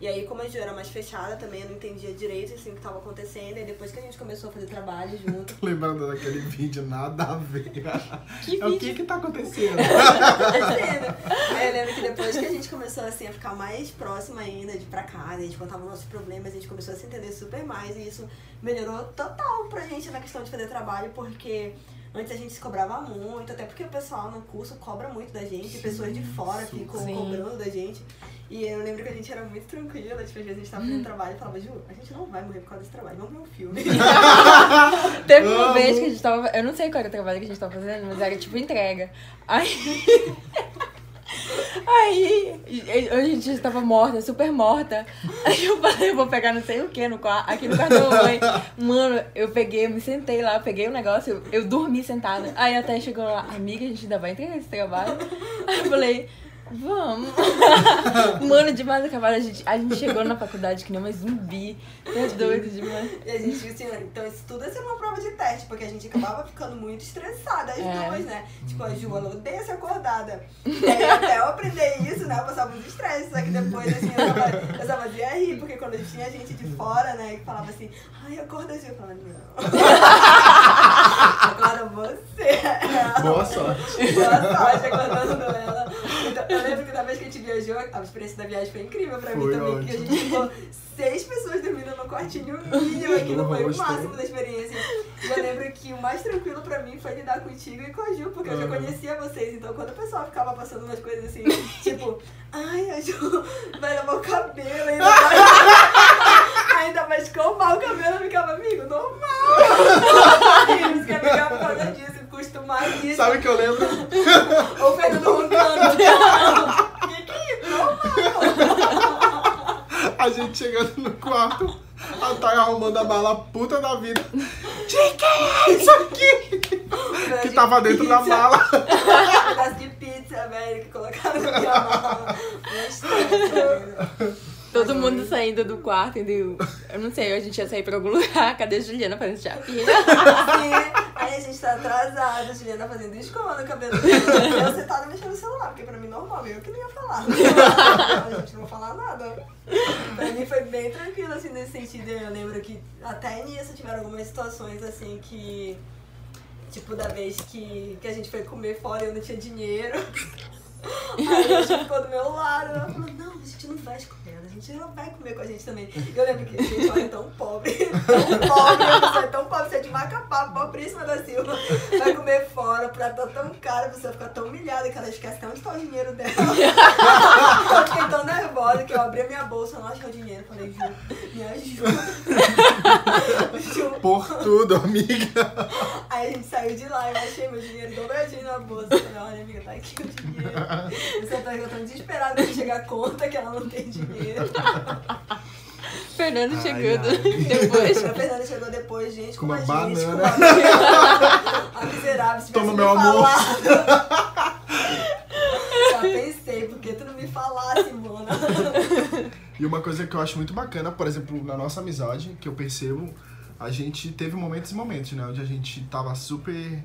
E 0.00 0.06
aí, 0.06 0.24
como 0.26 0.42
a 0.42 0.48
Ju 0.48 0.58
era 0.58 0.72
mais 0.72 0.88
fechada 0.88 1.34
também, 1.36 1.62
eu 1.62 1.68
não 1.70 1.74
entendia 1.74 2.12
direito, 2.14 2.54
assim, 2.54 2.70
o 2.70 2.76
que 2.76 2.80
tava 2.80 2.98
acontecendo. 2.98 3.58
E 3.58 3.64
depois 3.64 3.90
que 3.90 3.98
a 3.98 4.02
gente 4.02 4.16
começou 4.16 4.48
a 4.48 4.52
fazer 4.52 4.66
trabalho 4.66 5.18
junto, 5.18 5.56
Lembrando 5.60 6.06
daquele 6.06 6.38
vídeo, 6.38 6.82
nada 6.86 7.24
a 7.24 7.36
ver. 7.36 7.68
Que 7.70 7.80
É 8.60 8.66
o 8.66 8.70
vídeo? 8.70 8.78
que 8.78 8.94
que 8.94 9.02
tá 9.02 9.16
acontecendo? 9.16 9.74
acontecendo. 9.80 11.16
Aí 11.56 11.66
eu 11.68 11.72
lembro 11.72 11.94
que 11.94 12.00
depois 12.02 12.36
que 12.36 12.46
a 12.46 12.50
gente 12.50 12.68
começou, 12.68 13.04
assim, 13.04 13.26
a 13.26 13.32
ficar 13.32 13.54
mais 13.56 13.90
próxima 13.90 14.40
ainda, 14.40 14.78
de 14.78 14.84
pra 14.86 15.02
casa, 15.02 15.34
a 15.38 15.40
gente 15.44 15.56
contava 15.56 15.84
nossos 15.84 16.04
problemas, 16.04 16.52
a 16.52 16.54
gente 16.54 16.68
começou 16.68 16.94
a 16.94 16.96
se 16.96 17.06
entender 17.06 17.32
super 17.32 17.64
mais. 17.64 17.96
E 17.96 18.06
isso 18.08 18.28
melhorou 18.62 19.02
total 19.16 19.64
pra 19.64 19.80
gente 19.86 20.10
na 20.10 20.20
questão 20.20 20.44
de 20.44 20.50
fazer 20.50 20.68
trabalho, 20.68 21.10
porque... 21.14 21.74
Antes 22.14 22.32
a 22.32 22.36
gente 22.36 22.54
se 22.54 22.58
cobrava 22.58 23.02
muito, 23.02 23.52
até 23.52 23.64
porque 23.66 23.82
o 23.84 23.88
pessoal 23.88 24.30
no 24.30 24.40
curso 24.40 24.76
cobra 24.76 25.10
muito 25.10 25.30
da 25.30 25.44
gente, 25.44 25.68
Sim, 25.68 25.82
pessoas 25.82 26.14
de 26.14 26.22
fora 26.24 26.64
sim. 26.64 26.78
ficam 26.78 27.04
Sim. 27.04 27.14
cobrando 27.14 27.58
da 27.58 27.66
gente. 27.66 28.02
E 28.50 28.66
eu 28.66 28.82
lembro 28.82 29.02
que 29.02 29.08
a 29.10 29.12
gente 29.12 29.30
era 29.30 29.44
muito 29.44 29.66
tranquila, 29.66 30.24
tipo, 30.24 30.38
às 30.38 30.46
vezes 30.46 30.50
a 30.50 30.54
gente 30.54 30.70
tava 30.70 30.84
fazendo 30.84 31.04
trabalho 31.04 31.36
e 31.36 31.38
falava, 31.38 31.60
Ju, 31.60 31.70
a 31.86 31.92
gente 31.92 32.12
não 32.14 32.26
vai 32.26 32.42
morrer 32.42 32.60
por 32.60 32.70
causa 32.70 32.84
desse 32.84 32.96
trabalho, 32.96 33.18
vamos 33.18 33.32
ver 33.32 33.38
um 33.40 33.46
filme. 33.46 33.84
Teve 35.26 35.48
uma 35.48 35.74
vez 35.74 35.98
que 35.98 36.04
a 36.06 36.08
gente 36.08 36.22
tava. 36.22 36.48
Eu 36.48 36.64
não 36.64 36.74
sei 36.74 36.90
qual 36.90 37.00
era 37.00 37.08
o 37.08 37.12
trabalho 37.12 37.38
que 37.40 37.44
a 37.44 37.48
gente 37.48 37.60
tava 37.60 37.72
fazendo, 37.72 38.06
mas 38.06 38.20
era 38.20 38.36
tipo 38.36 38.56
entrega. 38.56 39.10
Aí. 39.46 39.68
Aí, 41.86 42.60
a 43.10 43.20
gente 43.24 43.50
estava 43.50 43.80
morta, 43.80 44.20
super 44.20 44.50
morta. 44.50 45.06
Aí 45.44 45.64
eu 45.64 45.78
falei, 45.80 46.10
eu 46.10 46.16
vou 46.16 46.26
pegar 46.26 46.52
não 46.52 46.62
sei 46.62 46.80
o 46.80 46.88
que 46.88 47.06
no 47.06 47.18
quarto, 47.18 47.50
aqui 47.50 47.68
no 47.68 47.76
quarto 47.76 47.94
da 47.94 48.10
mamãe. 48.10 48.40
Mano, 48.76 49.22
eu 49.34 49.50
peguei, 49.50 49.86
eu 49.86 49.90
me 49.90 50.00
sentei 50.00 50.42
lá, 50.42 50.58
peguei 50.58 50.88
o 50.88 50.90
negócio, 50.90 51.42
eu, 51.52 51.60
eu 51.60 51.64
dormi 51.66 52.02
sentada. 52.02 52.52
Aí 52.56 52.76
até 52.76 53.00
chegou 53.00 53.24
lá, 53.24 53.46
amiga, 53.54 53.84
a 53.84 53.88
gente 53.88 54.04
ainda 54.04 54.18
vai 54.18 54.32
entregar 54.32 54.56
esse 54.56 54.68
trabalho. 54.68 55.16
Aí 55.66 55.78
eu 55.78 55.84
falei, 55.86 56.28
vamos. 56.72 57.28
Mano, 58.48 58.72
demais 58.72 59.04
a 59.04 59.08
cavalo, 59.08 59.36
a 59.36 59.40
gente, 59.40 59.62
a 59.66 59.76
gente 59.78 59.96
chegou 59.96 60.24
na 60.24 60.36
faculdade 60.36 60.84
que 60.84 60.92
nem 60.92 61.00
uma 61.00 61.12
zumbi. 61.12 61.76
Tá 62.04 62.12
doido 62.36 62.68
demais. 62.70 63.10
E 63.26 63.30
a 63.30 63.38
gente, 63.38 63.66
assim, 63.68 63.86
então 64.02 64.26
isso 64.26 64.44
tudo 64.46 64.64
ia 64.64 64.72
ser 64.72 64.80
uma 64.80 64.96
prova 64.96 65.20
de 65.20 65.30
teste, 65.32 65.66
porque 65.66 65.84
a 65.84 65.88
gente 65.88 66.06
acabava 66.08 66.46
ficando 66.46 66.76
muito 66.76 67.02
estressada, 67.02 67.72
as 67.72 67.78
É. 67.78 68.06
duas, 68.08 68.24
né? 68.24 68.44
Tipo, 68.66 68.84
a 68.84 68.90
Ju, 68.90 69.16
ela 69.16 69.30
odeia 69.30 69.64
ser 69.64 69.72
acordada. 69.72 70.42
E 70.64 70.86
aí, 70.86 71.04
até 71.10 71.38
eu 71.38 71.44
aprender 71.46 71.96
isso, 72.02 72.26
né, 72.26 72.38
eu 72.38 72.44
passava 72.44 72.76
uns 72.76 72.86
estresses, 72.86 73.30
só 73.30 73.40
que 73.42 73.50
depois, 73.50 73.88
assim, 73.88 74.12
eu 74.16 74.28
só, 74.28 74.80
eu 74.82 74.86
só 74.86 74.96
fazia 75.02 75.28
rir, 75.34 75.58
porque 75.58 75.76
quando 75.76 75.98
tinha 76.10 76.30
gente 76.30 76.54
de 76.54 76.66
fora, 76.76 77.14
né, 77.14 77.36
que 77.36 77.44
falava 77.44 77.70
assim, 77.70 77.90
ai, 78.26 78.38
acorda, 78.38 78.74
Ju, 78.78 78.86
eu 78.88 78.94
falava, 78.96 79.14
não. 79.14 79.58
Agora 81.18 81.84
você. 81.86 82.60
Boa 83.22 83.44
sorte. 83.44 84.12
Boa 84.12 84.56
sorte 84.56 84.86
acordando 84.86 85.42
ela. 85.42 85.92
Então, 86.26 86.44
eu 86.48 86.62
lembro 86.62 86.86
que 86.86 86.92
da 86.92 87.02
vez 87.02 87.18
que 87.18 87.24
a 87.24 87.30
gente 87.30 87.38
viajou, 87.44 87.76
a 87.92 88.02
experiência 88.02 88.36
da 88.36 88.44
viagem 88.44 88.70
foi 88.72 88.82
incrível 88.82 89.18
pra 89.18 89.34
mim 89.34 89.42
Foi 89.42 89.52
também, 89.52 89.84
que 89.84 89.90
a 89.90 89.98
gente 89.98 90.18
ficou 90.24 90.50
seis 90.98 91.22
pessoas 91.22 91.62
dormindo 91.62 91.96
no 91.96 92.08
quartinho 92.08 92.58
mínimo, 92.72 93.14
aquilo 93.14 93.46
foi 93.46 93.64
o 93.64 93.76
máximo 93.76 94.16
da 94.16 94.24
experiência. 94.24 94.76
E 95.22 95.30
eu 95.30 95.42
lembro 95.42 95.72
que 95.72 95.92
o 95.92 96.02
mais 96.02 96.22
tranquilo 96.22 96.60
pra 96.60 96.82
mim 96.82 96.98
foi 96.98 97.14
lidar 97.14 97.40
contigo 97.40 97.82
e 97.82 97.92
com 97.92 98.02
a 98.02 98.14
Ju, 98.14 98.30
porque 98.30 98.50
eu 98.50 98.60
já 98.60 98.66
conhecia 98.66 99.14
vocês, 99.14 99.54
então 99.54 99.72
quando 99.74 99.90
o 99.90 99.92
pessoal 99.92 100.24
ficava 100.24 100.52
passando 100.54 100.84
umas 100.84 100.98
coisas 100.98 101.26
assim, 101.26 101.44
tipo, 101.82 102.20
ai, 102.52 102.90
a 102.90 103.00
Ju 103.00 103.44
vai 103.80 103.94
lavar 103.94 104.16
o 104.16 104.20
cabelo, 104.20 104.88
ainda 104.88 105.04
vai, 105.04 105.36
ainda 106.82 107.04
vai 107.04 107.20
escovar 107.20 107.76
o 107.76 107.80
cabelo, 107.80 108.16
eu 108.16 108.20
ficava, 108.20 108.52
amigo, 108.54 108.82
normal. 108.84 109.28
Eles 110.84 111.06
que 111.06 111.12
amigar 111.12 111.48
por 111.48 111.58
causa 111.58 111.92
disso, 111.92 112.18
custo 112.30 112.60
Sabe 113.16 113.38
o 113.38 113.40
que 113.40 113.48
eu 113.48 113.56
lembro? 113.56 113.86
Ou 114.80 114.92
o 114.92 114.96
Fernando 114.96 115.24
roncando. 115.24 115.96
que 115.96 117.22
que 117.22 117.32
é 117.32 117.36
isso? 117.54 117.68
A 120.18 120.30
gente 120.30 120.58
chegando 120.58 120.92
no 120.98 121.10
quarto, 121.12 121.78
a 122.20 122.34
Thay 122.34 122.56
arrumando 122.56 122.96
a 122.96 123.04
mala 123.04 123.36
puta 123.36 123.80
da 123.80 123.96
vida. 123.96 124.24
De 124.32 125.14
que 125.14 125.24
é 125.24 125.70
isso 125.72 125.90
aqui? 125.90 126.60
Que 127.42 127.50
tava 127.50 127.80
dentro 127.80 128.08
da 128.08 128.20
mala. 128.20 128.68
Um 128.72 129.48
pedaço 129.48 129.74
de 129.76 129.88
pizza, 129.90 130.48
velho, 130.48 130.84
que 130.84 130.90
colocaram 130.90 131.40
na 131.40 131.58
minha 131.58 131.74
mala. 131.74 132.36
Todo 134.72 134.94
mundo 134.94 135.26
saindo 135.26 135.64
do 135.64 135.78
quarto, 135.78 136.18
indo. 136.18 136.58
Eu 136.92 137.00
não 137.00 137.12
sei, 137.12 137.32
a 137.32 137.40
gente 137.40 137.56
ia 137.58 137.68
sair 137.68 137.82
pra 137.82 137.96
algum 137.96 138.10
lugar. 138.16 138.56
Cadê 138.56 138.76
a 138.76 138.80
Juliana 138.80 139.16
fazendo 139.16 139.40
chapinha? 139.40 139.84
Sim, 139.84 140.92
aí 141.14 141.36
a 141.36 141.40
gente 141.40 141.58
tá 141.58 141.72
atrasado, 141.72 142.50
a 142.50 142.54
Juliana 142.54 142.86
fazendo 142.86 143.16
escova 143.16 143.60
no 143.60 143.66
cabelo 143.66 143.96
dela. 143.98 144.46
E 144.46 144.60
eu 144.62 144.74
sentada 144.74 145.06
mexendo 145.06 145.30
no 145.30 145.36
celular, 145.36 145.68
porque 145.68 145.84
pra 145.84 145.96
mim 145.96 146.08
normal, 146.08 146.46
eu 146.46 146.60
que 146.60 146.70
não 146.70 146.78
ia 146.78 146.88
falar. 146.88 147.24
A 148.28 148.40
gente 148.40 148.54
não 148.54 148.66
vai 148.66 148.70
falar 148.70 148.94
nada. 148.94 149.46
Pra 150.16 150.32
mim 150.32 150.46
foi 150.46 150.62
bem 150.62 150.90
tranquilo, 150.90 151.32
assim, 151.32 151.48
nesse 151.50 151.72
sentido. 151.72 152.08
Eu 152.10 152.30
lembro 152.30 152.60
que 152.60 152.78
até 153.02 153.44
nisso 153.44 153.72
tiveram 153.74 154.00
algumas 154.00 154.26
situações, 154.26 154.82
assim, 154.82 155.18
que... 155.22 155.76
Tipo, 156.70 156.94
da 156.94 157.08
vez 157.08 157.36
que, 157.36 157.98
que 158.00 158.06
a 158.06 158.12
gente 158.12 158.30
foi 158.30 158.42
comer 158.42 158.78
fora 158.78 159.04
e 159.04 159.08
eu 159.08 159.14
não 159.14 159.20
tinha 159.22 159.38
dinheiro. 159.38 159.98
Aí 161.18 161.54
a 161.54 161.62
gente 161.62 161.82
ficou 161.82 162.02
do 162.02 162.08
meu 162.08 162.32
lado. 162.32 162.70
Ela 162.70 162.88
falou, 162.88 163.10
não, 163.12 163.32
a 163.32 163.44
gente 163.44 163.66
não 163.66 163.76
vai 163.78 163.96
escolher 163.96 164.34
ela, 164.38 164.46
a 164.46 164.48
gente 164.48 164.72
ela 164.72 164.86
vai 164.88 165.10
comer 165.10 165.34
com 165.34 165.40
a 165.40 165.46
gente 165.46 165.64
também. 165.64 165.88
E 165.94 166.16
eu 166.16 166.24
lembro 166.24 166.46
que 166.46 166.58
a 166.58 166.62
gente 166.62 166.90
olha 166.90 167.08
tão 167.08 167.30
pobre, 167.30 167.72
tão 168.06 168.48
pobre, 168.48 168.86
pessoa 169.00 169.24
é 169.24 169.26
tão 169.26 169.44
pobre, 169.46 169.68
você 169.68 169.76
é 169.76 169.80
de 169.80 169.90
Macapá, 169.90 170.48
pobríssima 170.48 171.04
da 171.04 171.22
Silva. 171.24 171.58
Vai 171.98 172.14
comer 172.14 172.48
fora, 172.50 172.86
o 172.86 172.90
prato 172.90 173.16
tá 173.16 173.26
tão 173.26 173.50
caro, 173.60 173.86
a 173.86 173.88
pessoa 173.90 174.12
fica 174.12 174.28
tão 174.28 174.46
humilhada 174.46 174.90
que 174.90 174.98
ela 174.98 175.08
esquece 175.08 175.36
até 175.36 175.46
onde 175.48 175.60
tá 175.60 175.72
o 175.72 175.78
dinheiro 175.78 176.14
dela. 176.14 176.30
eu 177.78 177.86
fiquei 177.86 178.08
tão 178.08 178.24
nervosa 178.24 178.84
que 178.84 178.92
eu 178.92 179.00
abri 179.00 179.22
a 179.22 179.26
minha 179.26 179.44
bolsa, 179.44 179.78
não 179.78 179.88
achei 179.88 180.08
o 180.08 180.12
dinheiro. 180.12 180.44
Falei, 180.48 180.72
Ju, 180.72 180.94
me 181.34 181.42
ajuda. 181.42 181.90
Ju. 183.60 183.90
Por 184.00 184.26
tudo, 184.38 184.76
amiga. 184.76 185.68
Aí 186.10 186.28
a 186.28 186.32
gente 186.32 186.46
saiu 186.46 186.76
de 186.76 186.88
lá 186.88 187.10
e 187.10 187.14
eu 187.14 187.18
achei 187.18 187.48
meu 187.48 187.60
dinheiro 187.60 187.94
dobradinho 187.94 188.44
na 188.44 188.58
bolsa. 188.58 188.88
Falei, 188.88 189.32
olha, 189.32 189.42
amiga, 189.42 189.60
tá 189.62 189.72
aqui 189.72 190.02
o 190.02 190.06
dinheiro. 190.06 190.52
Você 191.20 191.36
tá 191.38 191.68
tão 191.68 191.84
desesperada 191.84 192.34
pra 192.34 192.44
chegar 192.46 192.76
a 192.76 192.80
conta 192.80 193.28
que 193.28 193.36
ela 193.36 193.50
não 193.58 193.68
tem 193.68 193.88
dinheiro. 193.88 194.44
Fernando 196.16 196.54
Ai, 196.56 196.62
chegando 196.62 197.08
ai. 197.08 197.16
depois. 197.16 198.04
A 198.04 198.12
Fernanda 198.14 198.46
chegou 198.46 198.70
depois, 198.70 199.14
gente, 199.14 199.38
Com 199.38 199.46
com 199.46 199.46
uma 199.46 199.54
a 199.54 199.58
gente, 199.58 199.66
banana. 200.04 200.30
com 200.32 200.40
uma 200.40 201.80
A 201.80 201.86
miserável, 201.86 202.40
se 202.46 202.52
Toma 202.52 202.72
me 202.72 202.76
meu 202.76 202.88
amor. 202.90 203.24
falado. 203.28 203.62
Já 205.92 206.00
pensei, 206.00 206.68
por 206.68 206.78
que 206.78 206.92
tu 206.92 207.04
não 207.04 207.14
me 207.14 207.26
falasse, 207.28 207.92
mona? 207.92 208.26
E 209.58 209.64
uma 209.64 209.80
coisa 209.80 210.06
que 210.06 210.14
eu 210.14 210.20
acho 210.20 210.36
muito 210.36 210.52
bacana, 210.52 210.90
por 210.90 211.06
exemplo, 211.06 211.42
na 211.44 211.56
nossa 211.56 211.80
amizade, 211.80 212.36
que 212.40 212.48
eu 212.48 212.52
percebo, 212.52 213.12
a 213.58 213.70
gente 213.70 214.10
teve 214.12 214.36
momentos 214.36 214.72
e 214.72 214.74
momentos, 214.74 215.12
né? 215.12 215.24
Onde 215.24 215.40
a 215.40 215.44
gente 215.44 215.82
tava 215.84 216.14
super 216.14 216.82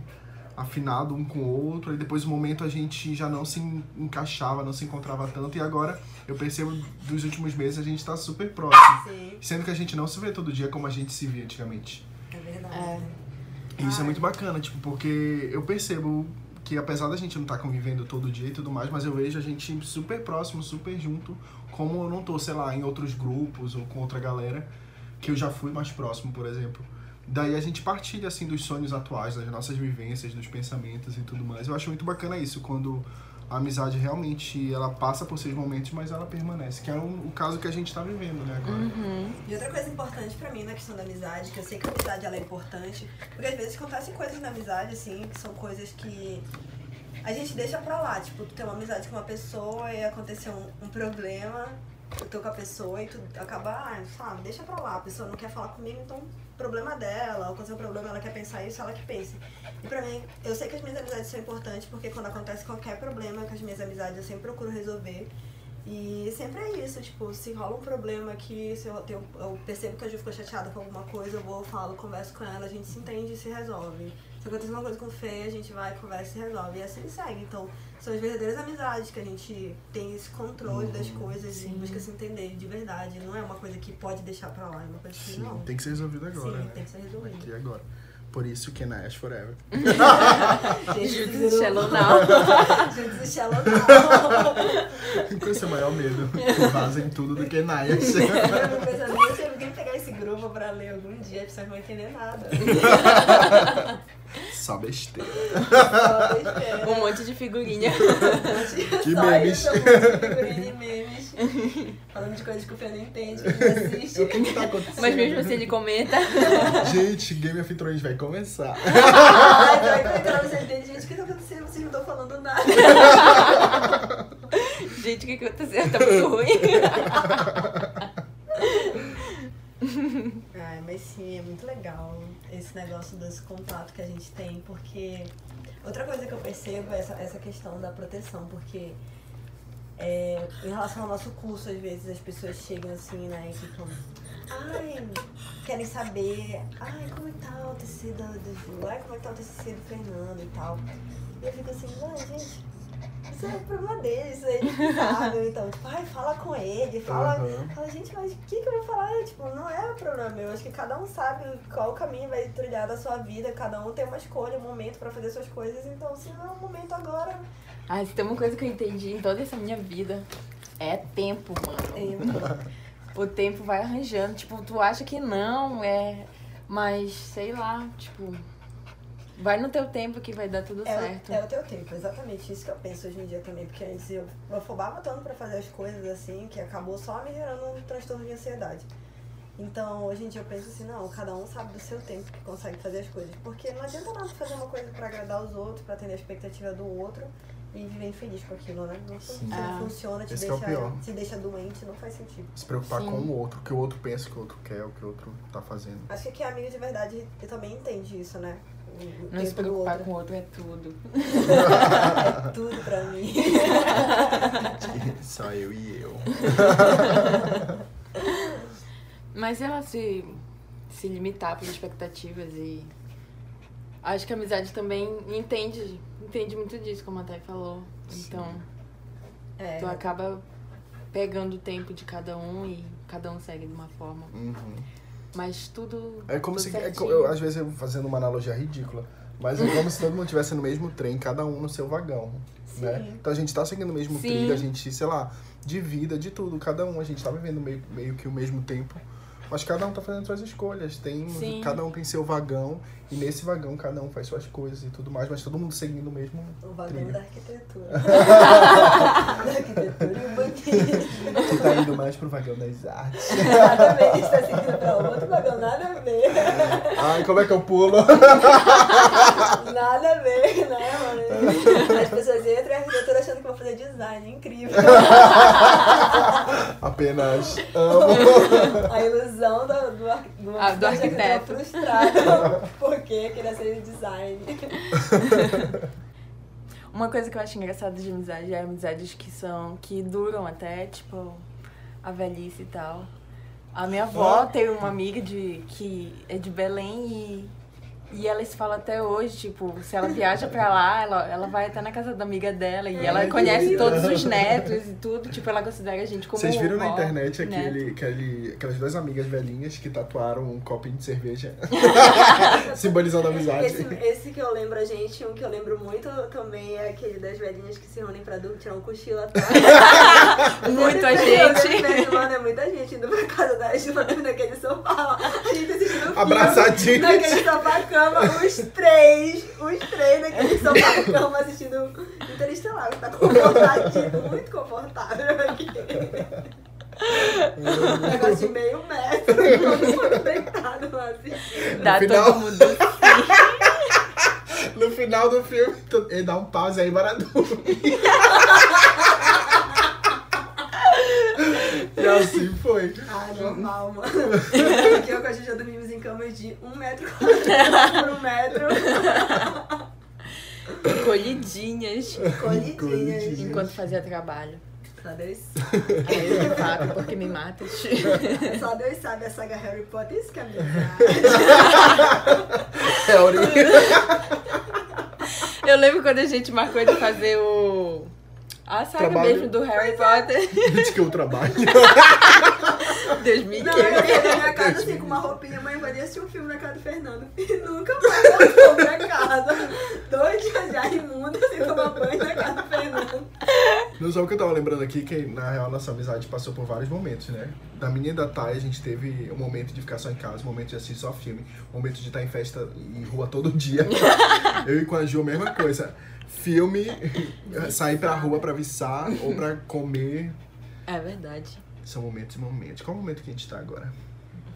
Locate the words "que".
9.63-9.71, 16.63-16.77, 25.19-25.31, 36.81-36.89, 37.59-37.67, 41.51-41.59, 41.77-41.87, 45.31-45.39, 45.91-46.41, 58.93-59.03, 60.69-60.75, 69.97-70.05, 79.09-79.21, 83.77-83.93, 85.17-85.35, 85.77-85.83, 86.83-86.89, 88.71-88.83, 96.29-96.67, 97.45-97.61, 109.03-109.11, 112.63-112.73, 113.43-113.49, 114.29-114.41, 114.41-114.53, 121.09-121.15, 125.27-125.37, 125.37-125.45, 133.93-134.01, 136.25-136.31, 147.31-147.37, 149.17-149.23, 158.47-158.61, 158.61-158.67, 160.63-160.71, 168.55-168.63, 175.03-175.19, 180.21-180.31, 182.65-182.71, 186.49-186.59, 192.31-192.39, 203.63-203.73, 204.31-204.37, 204.91-205.05, 206.23-206.31, 224.27-224.33, 248.15-248.27, 267.45-267.53, 273.21-273.22, 287.29-287.37, 289.13-289.31, 289.81-290.01, 295.67-296.13, 309.77-309.89, 314.31-314.39, 315.33-315.43, 317.77-317.87, 370.31-370.39, 380.91-380.99, 394.27-394.33, 395.01-395.25, 413.23-413.29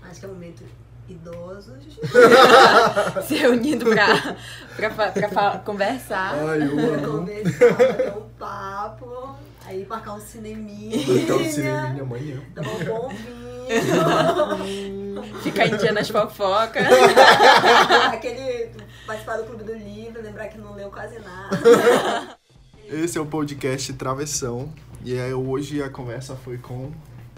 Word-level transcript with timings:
Acho 0.10 0.20
que 0.20 0.26
é 0.26 0.30
o 0.30 0.34
momento 0.34 0.64
idosos. 1.10 2.00
Se 3.28 3.36
reunindo 3.36 3.86
pra, 3.86 4.36
pra, 4.76 5.12
pra 5.12 5.30
fa- 5.30 5.58
conversar. 5.60 6.34
Ai, 6.36 6.64
eu 6.64 6.76
Pra 6.76 6.84
amo. 7.08 7.18
conversar, 7.20 7.74
bater 7.74 8.14
um 8.18 8.30
papo. 8.38 9.36
Aí 9.66 9.86
marcar 9.86 10.14
um 10.16 10.20
cineminha. 10.20 10.98
Botar 11.06 11.36
o 11.36 11.46
cineminha 11.46 12.02
amanhã. 12.04 12.42
Tomar 12.56 12.72
um 12.72 12.86
bom 12.86 13.10
vinho. 13.10 13.47
Ficar 15.44 15.68
em 15.68 15.78
dia 15.78 15.92
nas 15.92 16.10
fofocas. 16.10 16.84
Aquele. 18.14 18.72
Participar 19.06 19.38
do 19.38 19.44
clube 19.46 19.64
do 19.64 19.74
livro, 19.74 20.22
lembrar 20.22 20.48
que 20.48 20.58
não 20.58 20.76
leu 20.76 20.90
quase 20.90 21.18
nada. 21.20 22.38
Esse 22.90 23.18
é 23.18 23.22
o 23.22 23.26
podcast 23.26 23.94
Travessão. 23.94 24.74
E 25.04 25.18
aí 25.18 25.34
hoje 25.34 25.82
a 25.82 25.90
conversa 25.90 26.36
foi 26.36 26.58
com. 26.58 26.92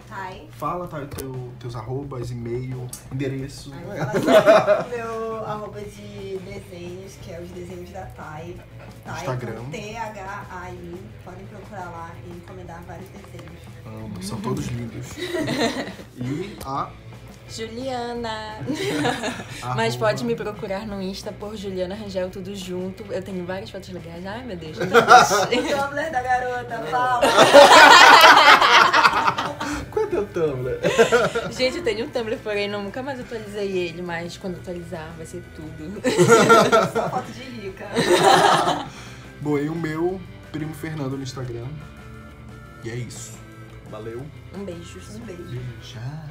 Thay. 0.10 0.50
Fala, 0.52 0.88
tá, 0.88 1.06
teu, 1.06 1.52
teus 1.60 1.76
arrobas, 1.76 2.32
e-mail, 2.32 2.88
endereço. 3.12 3.72
Falo 3.72 3.92
assim, 3.92 4.90
meu 4.98 5.46
arroba 5.46 5.80
de 5.82 6.38
desenhos, 6.40 7.14
que 7.22 7.32
é 7.32 7.40
os 7.40 7.50
desenhos 7.52 7.92
da 7.92 8.06
Thay. 8.08 8.60
Thay 9.06 9.18
Instagram. 9.18 9.64
T-H-A-I. 9.72 10.96
Podem 11.24 11.46
procurar 11.46 11.90
lá 11.92 12.12
e 12.28 12.32
encomendar 12.32 12.82
vários 12.88 13.08
desenhos. 13.10 13.60
Amo, 13.86 14.24
são 14.24 14.42
todos 14.42 14.68
lindos. 14.68 15.08
E 16.18 16.58
a. 16.66 16.92
Juliana. 17.50 18.58
Mas 19.76 19.96
pode 19.96 20.24
me 20.24 20.36
procurar 20.36 20.86
no 20.86 21.02
Insta 21.02 21.32
por 21.32 21.56
Juliana 21.56 21.96
Rangel, 21.96 22.30
tudo 22.30 22.56
junto. 22.56 23.04
Eu 23.12 23.24
tenho 23.24 23.44
várias 23.46 23.72
fotos 23.72 23.90
legais. 23.90 24.24
Ai, 24.26 24.44
meu 24.44 24.56
Deus. 24.56 24.78
Tumblr 24.78 26.12
da 26.12 26.22
garota, 26.22 26.78
fala. 26.92 27.22
Qual 29.92 30.06
é 30.06 30.10
teu 30.10 30.26
Tumblr? 30.28 30.80
Gente, 31.52 31.78
eu 31.78 31.84
tenho 31.84 32.06
um 32.06 32.10
Tumblr, 32.10 32.38
porém 32.44 32.70
nunca 32.70 33.02
mais 33.02 33.20
atualizei 33.20 33.78
ele, 33.78 34.02
mas 34.02 34.38
quando 34.38 34.56
atualizar 34.56 35.14
vai 35.18 35.26
ser 35.26 35.44
tudo. 35.56 36.02
Só 36.94 37.10
foto 37.10 37.32
de 37.32 37.42
rica. 37.44 37.88
Bom, 39.42 39.58
e 39.58 39.70
o 39.70 39.76
meu 39.76 40.20
primo 40.52 40.74
Fernando 40.74 41.18
no 41.18 41.24
Instagram. 41.24 41.68
E 42.84 42.90
é 42.90 42.96
isso. 42.96 43.38
Valeu. 43.90 44.26
Um 44.56 44.64
beijo. 44.64 45.00
Um 45.16 45.20
beijo. 45.20 45.62
Já. 45.82 46.30